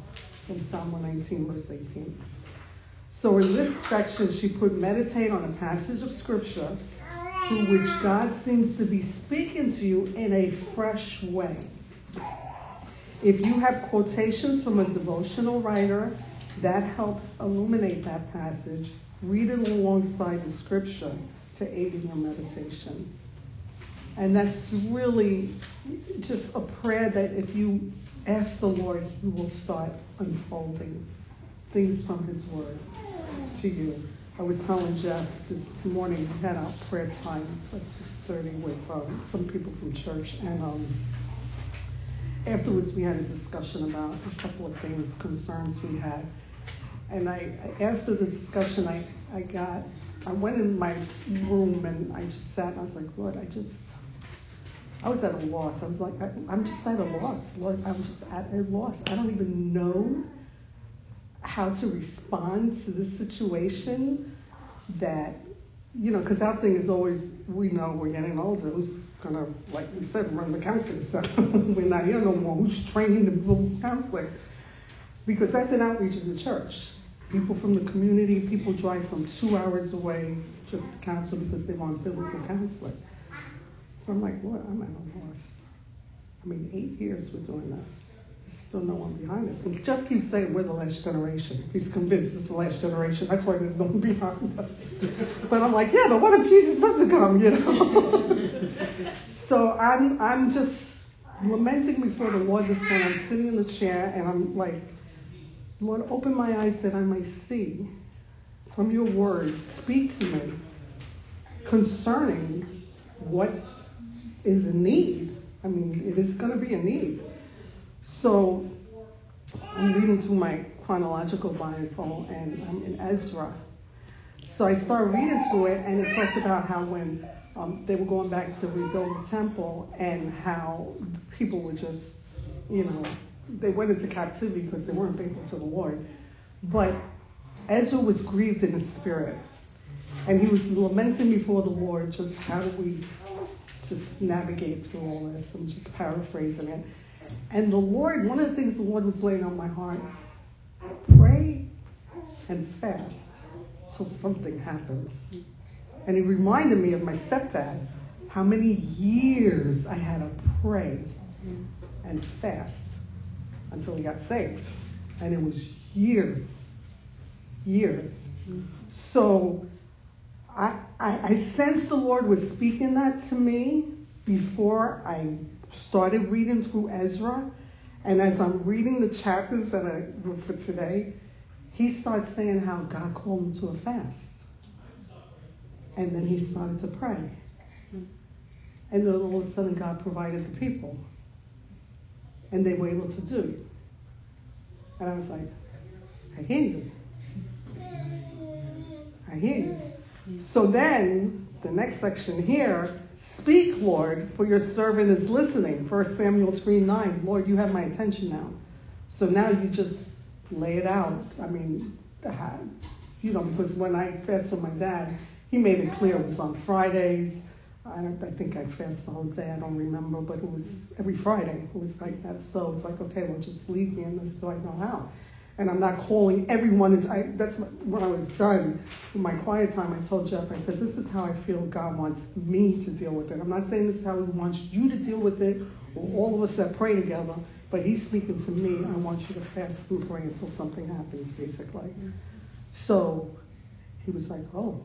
From 0.46 0.60
Psalm 0.62 0.92
119, 0.92 1.46
verse 1.46 1.70
18. 1.70 2.18
So 3.10 3.38
in 3.38 3.52
this 3.52 3.76
section, 3.86 4.30
she 4.32 4.48
put 4.48 4.72
meditate 4.72 5.30
on 5.30 5.44
a 5.44 5.52
passage 5.58 6.02
of 6.02 6.10
scripture 6.10 6.76
through 7.46 7.64
which 7.66 7.88
God 8.02 8.32
seems 8.32 8.76
to 8.76 8.84
be 8.84 9.00
speaking 9.00 9.72
to 9.72 9.86
you 9.86 10.06
in 10.16 10.32
a 10.32 10.50
fresh 10.50 11.22
way. 11.22 11.56
If 13.22 13.40
you 13.40 13.52
have 13.54 13.82
quotations 13.90 14.62
from 14.62 14.78
a 14.78 14.84
devotional 14.84 15.60
writer, 15.60 16.16
that 16.60 16.82
helps 16.82 17.32
illuminate 17.40 18.04
that 18.04 18.32
passage. 18.32 18.92
Read 19.22 19.50
it 19.50 19.66
alongside 19.68 20.44
the 20.44 20.50
scripture 20.50 21.12
to 21.56 21.78
aid 21.78 21.94
in 21.94 22.06
your 22.06 22.16
meditation. 22.16 23.12
And 24.18 24.34
that's 24.34 24.72
really 24.72 25.54
just 26.20 26.56
a 26.56 26.60
prayer 26.60 27.08
that 27.08 27.32
if 27.32 27.54
you 27.54 27.92
ask 28.26 28.58
the 28.58 28.66
Lord, 28.68 29.04
He 29.20 29.28
will 29.28 29.48
start 29.48 29.92
unfolding 30.18 31.06
things 31.70 32.04
from 32.04 32.26
His 32.26 32.44
Word 32.46 32.78
to 33.60 33.68
you. 33.68 34.02
I 34.38 34.42
was 34.42 34.64
telling 34.66 34.94
Jeff 34.96 35.26
this 35.48 35.84
morning 35.84 36.28
we 36.34 36.46
had 36.46 36.56
our 36.56 36.72
prayer 36.90 37.10
time 37.22 37.46
at 37.72 37.82
6:30 37.82 38.60
with 38.60 38.90
um, 38.90 39.20
some 39.30 39.44
people 39.46 39.72
from 39.72 39.92
church, 39.92 40.38
and 40.40 40.62
um, 40.62 40.86
afterwards 42.46 42.94
we 42.94 43.02
had 43.02 43.16
a 43.16 43.22
discussion 43.22 43.90
about 43.90 44.14
a 44.14 44.42
couple 44.42 44.66
of 44.66 44.76
things, 44.80 45.14
concerns 45.14 45.82
we 45.82 45.98
had. 45.98 46.24
And 47.10 47.28
I, 47.28 47.52
after 47.80 48.14
the 48.14 48.26
discussion, 48.26 48.86
I, 48.86 49.02
I 49.34 49.40
got, 49.42 49.82
I 50.26 50.32
went 50.32 50.56
in 50.56 50.78
my 50.78 50.94
room 51.48 51.84
and 51.84 52.12
I 52.12 52.24
just 52.24 52.54
sat 52.54 52.72
and 52.72 52.80
I 52.80 52.82
was 52.82 52.94
like, 52.94 53.06
Lord, 53.16 53.36
I 53.36 53.44
just, 53.46 53.87
I 55.02 55.08
was 55.08 55.22
at 55.24 55.34
a 55.34 55.46
loss. 55.46 55.82
I 55.82 55.86
was 55.86 56.00
like, 56.00 56.20
I, 56.20 56.30
I'm 56.48 56.64
just 56.64 56.86
at 56.86 56.98
a 56.98 57.04
loss. 57.04 57.56
Lord, 57.58 57.84
I'm 57.86 58.02
just 58.02 58.24
at 58.32 58.46
a 58.52 58.62
loss. 58.68 59.02
I 59.06 59.14
don't 59.14 59.30
even 59.30 59.72
know 59.72 60.24
how 61.42 61.70
to 61.72 61.86
respond 61.88 62.84
to 62.84 62.90
this 62.90 63.16
situation 63.16 64.36
that 64.96 65.34
you 65.94 66.10
know, 66.10 66.20
because 66.20 66.42
our 66.42 66.56
thing 66.56 66.76
is 66.76 66.88
always, 66.88 67.34
we 67.48 67.70
know 67.70 67.90
we're 67.90 68.12
getting 68.12 68.38
older. 68.38 68.68
Who's 68.68 68.90
going 69.22 69.34
to, 69.34 69.52
like 69.74 69.88
we 69.98 70.04
said, 70.04 70.34
run 70.36 70.52
the 70.52 70.58
counseling 70.58 71.02
center? 71.02 71.42
we're 71.42 71.86
not 71.86 72.04
here 72.04 72.20
no 72.20 72.32
more. 72.32 72.56
Who's 72.56 72.90
training 72.92 73.24
the 73.24 73.32
people 73.32 73.70
counseling? 73.80 74.28
Because 75.26 75.52
that's 75.52 75.72
an 75.72 75.82
outreach 75.82 76.16
of 76.16 76.26
the 76.26 76.36
church. 76.36 76.88
People 77.30 77.54
from 77.54 77.74
the 77.74 77.90
community, 77.90 78.40
people 78.40 78.72
drive 78.72 79.06
from 79.08 79.26
two 79.26 79.56
hours 79.56 79.92
away 79.92 80.36
just 80.70 80.84
to 80.84 80.98
counsel 81.00 81.38
because 81.38 81.66
they 81.66 81.74
want 81.74 82.02
biblical 82.04 82.40
counseling. 82.46 82.96
I'm 84.08 84.22
like, 84.22 84.40
what? 84.42 84.60
I'm 84.60 84.82
at 84.82 84.88
a 84.88 85.26
loss. 85.26 85.52
I 86.42 86.46
mean, 86.46 86.70
eight 86.72 87.00
years 87.00 87.32
we're 87.32 87.40
doing 87.40 87.70
this. 87.70 87.90
There's 88.46 88.58
still 88.58 88.80
no 88.80 88.94
one 88.94 89.12
behind 89.14 89.50
us. 89.50 89.60
And 89.64 89.84
Jeff 89.84 90.08
keeps 90.08 90.30
saying 90.30 90.54
we're 90.54 90.62
the 90.62 90.72
last 90.72 91.04
generation. 91.04 91.68
He's 91.72 91.88
convinced 91.88 92.34
it's 92.34 92.48
the 92.48 92.54
last 92.54 92.80
generation. 92.80 93.26
That's 93.28 93.44
why 93.44 93.58
there's 93.58 93.78
no 93.78 93.84
one 93.84 94.00
behind 94.00 94.58
us. 94.58 94.70
But 95.50 95.62
I'm 95.62 95.72
like, 95.72 95.92
yeah, 95.92 96.06
but 96.08 96.20
what 96.20 96.40
if 96.40 96.48
Jesus 96.48 96.80
doesn't 96.80 97.10
come, 97.10 97.40
you 97.40 97.50
know? 97.50 98.70
so 99.28 99.72
I'm 99.78 100.20
I'm 100.20 100.50
just 100.50 101.02
lamenting 101.42 102.00
before 102.00 102.30
the 102.30 102.38
Lord 102.38 102.66
this 102.68 102.80
morning. 102.88 103.12
I'm 103.12 103.28
sitting 103.28 103.48
in 103.48 103.56
the 103.56 103.64
chair 103.64 104.12
and 104.14 104.26
I'm 104.26 104.56
like, 104.56 104.82
Lord, 105.80 106.04
open 106.10 106.34
my 106.34 106.58
eyes 106.58 106.80
that 106.80 106.94
I 106.94 107.00
may 107.00 107.22
see 107.22 107.88
from 108.74 108.90
your 108.90 109.04
word. 109.04 109.66
Speak 109.68 110.16
to 110.18 110.24
me 110.24 110.52
concerning 111.64 112.82
what 113.18 113.50
is 114.48 114.66
a 114.66 114.76
need. 114.76 115.36
I 115.62 115.68
mean, 115.68 116.02
it 116.06 116.18
is 116.18 116.34
going 116.34 116.52
to 116.52 116.58
be 116.58 116.74
a 116.74 116.78
need. 116.78 117.22
So 118.02 118.68
I'm 119.76 119.92
reading 119.92 120.22
through 120.22 120.36
my 120.36 120.64
chronological 120.84 121.52
Bible 121.52 122.26
and 122.30 122.66
I'm 122.68 122.84
in 122.84 123.00
Ezra. 123.00 123.52
So 124.44 124.66
I 124.66 124.74
started 124.74 125.10
reading 125.10 125.42
through 125.50 125.66
it 125.66 125.86
and 125.86 126.00
it 126.00 126.14
talks 126.14 126.36
about 126.36 126.66
how 126.66 126.84
when 126.84 127.28
um, 127.56 127.84
they 127.86 127.96
were 127.96 128.06
going 128.06 128.28
back 128.28 128.56
to 128.60 128.68
rebuild 128.68 129.22
the 129.22 129.28
temple 129.28 129.92
and 129.98 130.32
how 130.32 130.94
people 131.36 131.60
were 131.60 131.72
just, 131.72 132.42
you 132.70 132.84
know, 132.84 133.02
they 133.48 133.70
went 133.70 133.90
into 133.90 134.06
captivity 134.06 134.60
because 134.60 134.86
they 134.86 134.92
weren't 134.92 135.18
faithful 135.18 135.44
to 135.48 135.56
the 135.56 135.64
Lord. 135.64 136.06
But 136.64 136.94
Ezra 137.68 138.00
was 138.00 138.20
grieved 138.20 138.62
in 138.62 138.72
his 138.72 138.88
spirit. 138.88 139.36
And 140.26 140.40
he 140.40 140.46
was 140.46 140.70
lamenting 140.70 141.30
before 141.30 141.62
the 141.62 141.70
Lord 141.70 142.12
just 142.12 142.38
how 142.40 142.60
do 142.60 142.68
we 142.82 143.00
just 143.88 144.20
navigate 144.22 144.86
through 144.86 145.00
all 145.00 145.30
this. 145.32 145.44
I'm 145.54 145.66
just 145.66 145.92
paraphrasing 145.94 146.68
it. 146.68 146.84
And 147.50 147.72
the 147.72 147.76
Lord, 147.76 148.26
one 148.26 148.38
of 148.38 148.48
the 148.48 148.54
things 148.54 148.76
the 148.76 148.82
Lord 148.82 149.04
was 149.04 149.22
laying 149.22 149.44
on 149.44 149.56
my 149.56 149.66
heart, 149.68 150.00
pray 151.16 151.66
and 152.48 152.66
fast 152.66 153.28
till 153.94 154.06
something 154.06 154.58
happens. 154.58 155.36
And 156.06 156.16
he 156.16 156.22
reminded 156.22 156.78
me 156.78 156.92
of 156.94 157.02
my 157.02 157.12
stepdad, 157.12 157.86
how 158.28 158.42
many 158.42 158.72
years 158.72 159.86
I 159.86 159.94
had 159.94 160.20
to 160.20 160.30
pray 160.62 161.00
and 162.04 162.24
fast 162.24 162.76
until 163.70 163.94
he 163.96 164.02
got 164.02 164.20
saved. 164.20 164.70
And 165.20 165.34
it 165.34 165.42
was 165.42 165.70
years, 165.94 166.72
years. 167.66 168.28
So 168.90 169.66
I, 170.58 170.80
I, 170.98 171.34
sensed 171.36 171.88
the 171.88 171.94
Lord 171.94 172.26
was 172.26 172.50
speaking 172.50 172.94
that 172.94 173.22
to 173.24 173.36
me 173.36 173.84
before 174.24 175.00
I 175.06 175.38
started 175.70 176.28
reading 176.28 176.64
through 176.64 176.90
Ezra. 176.90 177.48
And 178.04 178.20
as 178.20 178.40
I'm 178.40 178.64
reading 178.64 179.00
the 179.00 179.08
chapters 179.08 179.70
that 179.70 179.86
I 179.86 180.06
for 180.46 180.54
today, 180.54 181.12
he 181.70 181.88
starts 181.88 182.30
saying 182.30 182.60
how 182.60 182.78
God 182.82 183.14
called 183.14 183.44
him 183.44 183.52
to 183.60 183.68
a 183.68 183.74
fast. 183.74 184.46
And 185.96 186.12
then 186.12 186.26
he 186.26 186.36
started 186.36 186.78
to 186.78 186.88
pray. 186.88 187.30
And 188.90 189.06
then 189.06 189.14
all 189.14 189.40
of 189.40 189.48
a 189.48 189.52
sudden 189.52 189.74
God 189.74 190.00
provided 190.00 190.52
the 190.52 190.58
people. 190.58 190.98
And 192.50 192.66
they 192.66 192.74
were 192.74 192.88
able 192.88 193.08
to 193.08 193.20
do 193.20 193.38
it. 193.38 193.58
And 194.98 195.08
I 195.08 195.14
was 195.14 195.30
like, 195.30 195.48
I 196.36 196.42
hear 196.42 196.62
you. 196.62 196.90
I 199.30 199.34
hear 199.36 199.56
you. 199.56 199.97
So 200.38 200.66
then, 200.66 201.48
the 201.62 201.70
next 201.70 202.00
section 202.00 202.42
here, 202.42 203.00
speak, 203.16 203.76
Lord, 203.78 204.30
for 204.34 204.46
your 204.46 204.60
servant 204.60 205.10
is 205.10 205.28
listening. 205.28 205.88
1 205.88 206.16
Samuel 206.16 206.52
3 206.52 206.80
9. 206.80 207.22
Lord, 207.24 207.48
you 207.48 207.56
have 207.56 207.72
my 207.72 207.82
attention 207.82 208.30
now. 208.30 208.50
So 209.08 209.26
now 209.26 209.48
you 209.48 209.68
just 209.68 210.16
lay 210.50 210.76
it 210.76 210.86
out. 210.86 211.24
I 211.42 211.46
mean, 211.46 211.98
uh, 212.24 212.32
you 213.22 213.32
know, 213.32 213.42
because 213.42 213.74
when 213.74 213.94
I 213.96 214.12
fasted 214.12 214.62
with 214.62 214.72
my 214.72 214.78
dad, 214.78 215.16
he 215.50 215.58
made 215.58 215.80
it 215.80 215.92
clear 215.92 216.16
it 216.16 216.24
was 216.24 216.38
on 216.38 216.54
Fridays. 216.54 217.42
I, 217.84 218.00
I 218.00 218.30
think 218.30 218.56
I 218.56 218.66
fasted 218.66 219.06
the 219.06 219.12
whole 219.12 219.24
day. 219.24 219.50
I 219.50 219.58
don't 219.58 219.76
remember, 219.76 220.20
but 220.20 220.38
it 220.38 220.50
was 220.50 220.92
every 220.98 221.16
Friday. 221.16 221.68
It 221.74 221.78
was 221.78 222.00
like 222.00 222.22
that. 222.22 222.42
So 222.42 222.72
it's 222.74 222.84
like, 222.84 223.00
okay, 223.00 223.22
well, 223.24 223.40
just 223.40 223.68
leave 223.70 223.94
me 223.94 224.04
in 224.04 224.18
this 224.18 224.38
so 224.38 224.50
I 224.50 224.56
know 224.58 224.76
how. 224.78 225.10
And 225.58 225.68
I'm 225.68 225.80
not 225.80 225.98
calling 225.98 226.48
everyone. 226.48 227.04
I, 227.10 227.22
that's 227.34 227.58
when 227.58 228.02
I 228.02 228.06
was 228.06 228.28
done 228.28 228.80
with 229.12 229.22
my 229.22 229.32
quiet 229.32 229.72
time. 229.72 229.92
I 229.92 230.06
told 230.06 230.28
Jeff, 230.28 230.50
I 230.52 230.58
said, 230.58 230.78
this 230.78 230.96
is 230.96 231.10
how 231.10 231.24
I 231.24 231.32
feel 231.32 231.60
God 231.66 231.98
wants 231.98 232.30
me 232.36 232.82
to 232.84 232.90
deal 232.90 233.12
with 233.12 233.32
it. 233.32 233.40
I'm 233.40 233.48
not 233.48 233.68
saying 233.68 233.88
this 233.88 233.96
is 233.96 234.04
how 234.04 234.16
He 234.16 234.22
wants 234.22 234.60
you 234.70 234.88
to 234.88 234.96
deal 234.96 235.18
with 235.18 235.42
it, 235.42 235.60
or 235.96 236.08
all 236.16 236.36
of 236.36 236.42
us 236.42 236.56
that 236.56 236.76
pray 236.76 236.94
together. 236.94 237.34
But 237.70 237.84
He's 237.84 238.06
speaking 238.06 238.38
to 238.44 238.50
me. 238.52 238.84
I 238.84 238.96
want 238.98 239.28
you 239.28 239.34
to 239.34 239.40
fast 239.40 239.90
and 239.90 240.08
pray 240.08 240.22
until 240.22 240.48
something 240.48 240.86
happens, 240.86 241.32
basically. 241.32 241.92
So 242.70 243.30
he 244.04 244.10
was 244.10 244.30
like, 244.30 244.40
oh, 244.54 244.80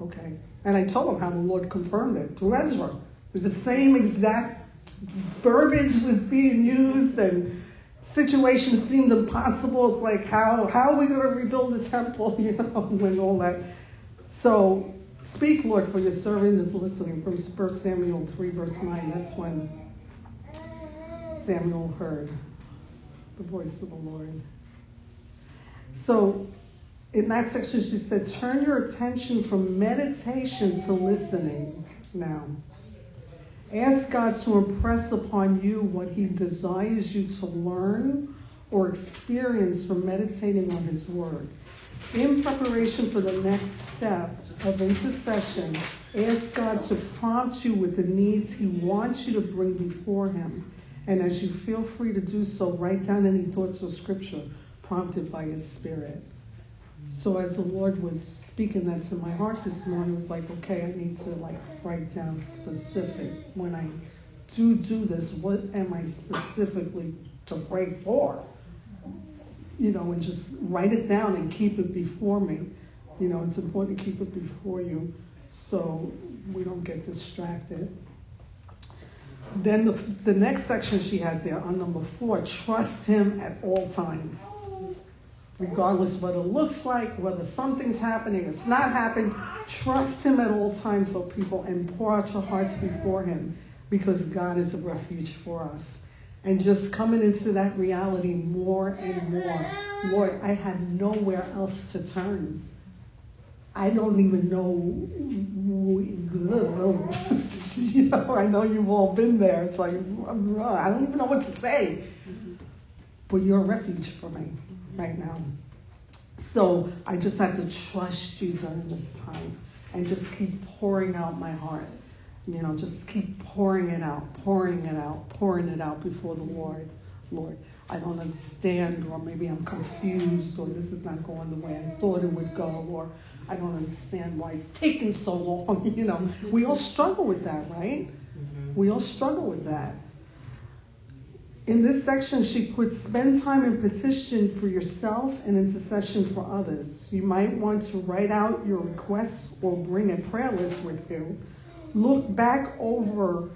okay. 0.00 0.32
And 0.64 0.76
I 0.76 0.84
told 0.84 1.14
him 1.14 1.20
how 1.20 1.30
the 1.30 1.36
Lord 1.36 1.70
confirmed 1.70 2.16
it 2.16 2.38
through 2.38 2.56
Ezra. 2.56 2.90
The 3.34 3.50
same 3.50 3.96
exact 3.96 4.68
verbiage 5.42 6.02
was 6.02 6.24
being 6.24 6.64
used 6.64 7.18
and 7.18 7.51
situations 8.14 8.88
seemed 8.88 9.12
impossible. 9.12 9.94
It's 9.94 10.02
like, 10.02 10.26
how, 10.26 10.66
how 10.66 10.92
are 10.92 10.96
we 10.96 11.06
going 11.06 11.22
to 11.22 11.28
rebuild 11.28 11.74
the 11.74 11.88
temple, 11.88 12.36
you 12.40 12.52
know, 12.52 12.88
and 12.90 13.18
all 13.18 13.38
that. 13.38 13.60
So 14.26 14.94
speak, 15.22 15.64
Lord, 15.64 15.88
for 15.88 15.98
your 15.98 16.12
servant 16.12 16.60
is 16.60 16.74
listening 16.74 17.22
from 17.22 17.36
1 17.36 17.80
Samuel 17.80 18.26
3, 18.26 18.50
verse 18.50 18.82
9. 18.82 19.12
That's 19.14 19.36
when 19.36 19.68
Samuel 21.44 21.88
heard 21.98 22.30
the 23.36 23.44
voice 23.44 23.82
of 23.82 23.90
the 23.90 23.96
Lord. 23.96 24.40
So 25.92 26.46
in 27.12 27.28
that 27.28 27.50
section, 27.50 27.80
she 27.80 27.98
said, 27.98 28.28
turn 28.28 28.64
your 28.64 28.84
attention 28.84 29.44
from 29.44 29.78
meditation 29.78 30.82
to 30.84 30.92
listening 30.92 31.84
now. 32.14 32.44
Ask 33.74 34.10
God 34.10 34.36
to 34.42 34.58
impress 34.58 35.12
upon 35.12 35.62
you 35.62 35.80
what 35.80 36.08
He 36.08 36.26
desires 36.26 37.16
you 37.16 37.26
to 37.38 37.46
learn 37.46 38.34
or 38.70 38.88
experience 38.88 39.86
from 39.86 40.04
meditating 40.04 40.70
on 40.70 40.82
His 40.84 41.08
Word. 41.08 41.48
In 42.12 42.42
preparation 42.42 43.10
for 43.10 43.22
the 43.22 43.32
next 43.40 43.70
step 43.96 44.36
of 44.66 44.82
intercession, 44.82 45.74
ask 46.14 46.52
God 46.54 46.82
to 46.82 46.96
prompt 47.18 47.64
you 47.64 47.72
with 47.72 47.96
the 47.96 48.02
needs 48.02 48.52
He 48.52 48.66
wants 48.66 49.26
you 49.26 49.32
to 49.34 49.40
bring 49.40 49.72
before 49.72 50.28
Him. 50.28 50.70
And 51.06 51.22
as 51.22 51.42
you 51.42 51.48
feel 51.48 51.82
free 51.82 52.12
to 52.12 52.20
do 52.20 52.44
so, 52.44 52.72
write 52.72 53.06
down 53.06 53.26
any 53.26 53.44
thoughts 53.44 53.82
or 53.82 53.90
scripture 53.90 54.42
prompted 54.82 55.32
by 55.32 55.44
His 55.44 55.66
Spirit. 55.66 56.22
So 57.08 57.38
as 57.38 57.56
the 57.56 57.62
Lord 57.62 58.02
was 58.02 58.41
speaking 58.52 58.84
that 58.84 59.00
to 59.00 59.14
my 59.14 59.30
heart 59.30 59.64
this 59.64 59.86
morning, 59.86 60.14
was 60.14 60.28
like, 60.28 60.48
okay, 60.50 60.82
I 60.82 60.98
need 60.98 61.16
to 61.20 61.30
like 61.30 61.56
write 61.82 62.14
down 62.14 62.42
specific 62.42 63.30
when 63.54 63.74
I 63.74 63.86
do 64.54 64.76
do 64.76 65.06
this. 65.06 65.32
What 65.32 65.60
am 65.72 65.94
I 65.94 66.04
specifically 66.04 67.14
to 67.46 67.54
pray 67.56 67.94
for? 68.04 68.44
You 69.78 69.92
know, 69.92 70.12
and 70.12 70.20
just 70.20 70.50
write 70.60 70.92
it 70.92 71.08
down 71.08 71.34
and 71.36 71.50
keep 71.50 71.78
it 71.78 71.94
before 71.94 72.40
me. 72.40 72.66
You 73.18 73.28
know, 73.30 73.42
it's 73.42 73.56
important 73.56 73.98
to 73.98 74.04
keep 74.04 74.20
it 74.20 74.34
before 74.34 74.82
you 74.82 75.14
so 75.46 76.12
we 76.52 76.62
don't 76.62 76.84
get 76.84 77.06
distracted. 77.06 77.96
Then 79.56 79.86
the, 79.86 79.92
the 79.92 80.34
next 80.34 80.64
section 80.64 81.00
she 81.00 81.16
has 81.18 81.42
there 81.42 81.58
on 81.58 81.78
number 81.78 82.02
four 82.02 82.42
trust 82.42 83.06
him 83.06 83.40
at 83.40 83.64
all 83.64 83.88
times. 83.88 84.36
Regardless 85.62 86.20
what 86.20 86.34
it 86.34 86.38
looks 86.38 86.84
like, 86.84 87.14
whether 87.18 87.44
something's 87.44 88.00
happening, 88.00 88.46
it's 88.46 88.66
not 88.66 88.90
happening, 88.90 89.32
trust 89.68 90.24
him 90.24 90.40
at 90.40 90.50
all 90.50 90.74
times, 90.74 91.12
so 91.12 91.20
people, 91.20 91.62
and 91.62 91.96
pour 91.96 92.12
out 92.12 92.32
your 92.32 92.42
hearts 92.42 92.74
before 92.74 93.22
him 93.22 93.56
because 93.88 94.24
God 94.24 94.58
is 94.58 94.74
a 94.74 94.78
refuge 94.78 95.34
for 95.34 95.62
us. 95.62 96.02
And 96.42 96.60
just 96.60 96.92
coming 96.92 97.22
into 97.22 97.52
that 97.52 97.78
reality 97.78 98.34
more 98.34 98.88
and 98.88 99.30
more. 99.30 99.66
Lord, 100.06 100.40
I 100.42 100.54
have 100.54 100.80
nowhere 100.80 101.46
else 101.54 101.80
to 101.92 102.02
turn. 102.12 102.68
I 103.72 103.90
don't 103.90 104.18
even 104.18 104.50
know, 104.50 105.08
you 107.76 108.10
know, 108.10 108.34
I 108.34 108.48
know 108.48 108.64
you've 108.64 108.90
all 108.90 109.14
been 109.14 109.38
there. 109.38 109.62
It's 109.62 109.78
like, 109.78 109.94
I 109.94 110.90
don't 110.90 111.04
even 111.04 111.18
know 111.18 111.26
what 111.26 111.42
to 111.42 111.52
say. 111.60 112.02
But 113.28 113.42
you're 113.42 113.60
a 113.60 113.64
refuge 113.64 114.10
for 114.10 114.28
me 114.28 114.50
right 114.96 115.18
now. 115.18 115.36
So 116.36 116.90
I 117.06 117.16
just 117.16 117.38
have 117.38 117.56
to 117.56 117.90
trust 117.90 118.42
you 118.42 118.52
during 118.54 118.88
this 118.88 119.12
time 119.20 119.58
and 119.94 120.06
just 120.06 120.22
keep 120.36 120.66
pouring 120.66 121.14
out 121.14 121.38
my 121.38 121.52
heart. 121.52 121.88
You 122.46 122.62
know, 122.62 122.76
just 122.76 123.06
keep 123.06 123.38
pouring 123.44 123.88
it 123.88 124.02
out, 124.02 124.34
pouring 124.42 124.84
it 124.84 124.96
out, 124.96 125.28
pouring 125.28 125.68
it 125.68 125.80
out 125.80 126.02
before 126.02 126.34
the 126.34 126.42
Lord. 126.42 126.88
Lord, 127.30 127.56
I 127.88 127.96
don't 127.96 128.18
understand, 128.18 129.06
or 129.10 129.18
maybe 129.18 129.46
I'm 129.46 129.64
confused, 129.64 130.58
or 130.58 130.66
this 130.66 130.92
is 130.92 131.04
not 131.04 131.22
going 131.24 131.50
the 131.50 131.66
way 131.66 131.76
I 131.76 131.90
thought 131.98 132.22
it 132.22 132.32
would 132.32 132.54
go, 132.54 132.86
or 132.90 133.10
I 133.48 133.56
don't 133.56 133.76
understand 133.76 134.38
why 134.38 134.52
it's 134.52 134.78
taking 134.78 135.14
so 135.14 135.34
long. 135.34 135.92
You 135.96 136.04
know, 136.04 136.28
we 136.50 136.64
all 136.64 136.74
struggle 136.74 137.24
with 137.24 137.44
that, 137.44 137.70
right? 137.70 138.08
Mm-hmm. 138.08 138.74
We 138.74 138.90
all 138.90 139.00
struggle 139.00 139.44
with 139.44 139.64
that. 139.64 139.94
In 141.68 141.82
this 141.82 142.04
section, 142.04 142.42
she 142.42 142.72
puts 142.72 142.98
spend 142.98 143.40
time 143.40 143.64
in 143.64 143.80
petition 143.80 144.52
for 144.56 144.66
yourself 144.66 145.32
and 145.46 145.56
intercession 145.56 146.24
for 146.34 146.44
others. 146.50 147.08
You 147.12 147.22
might 147.22 147.52
want 147.56 147.82
to 147.90 147.98
write 147.98 148.32
out 148.32 148.66
your 148.66 148.80
requests 148.80 149.54
or 149.62 149.76
bring 149.76 150.10
a 150.10 150.16
prayer 150.16 150.50
list 150.50 150.82
with 150.82 151.08
you. 151.08 151.38
Look 151.94 152.34
back 152.34 152.74
over 152.80 153.50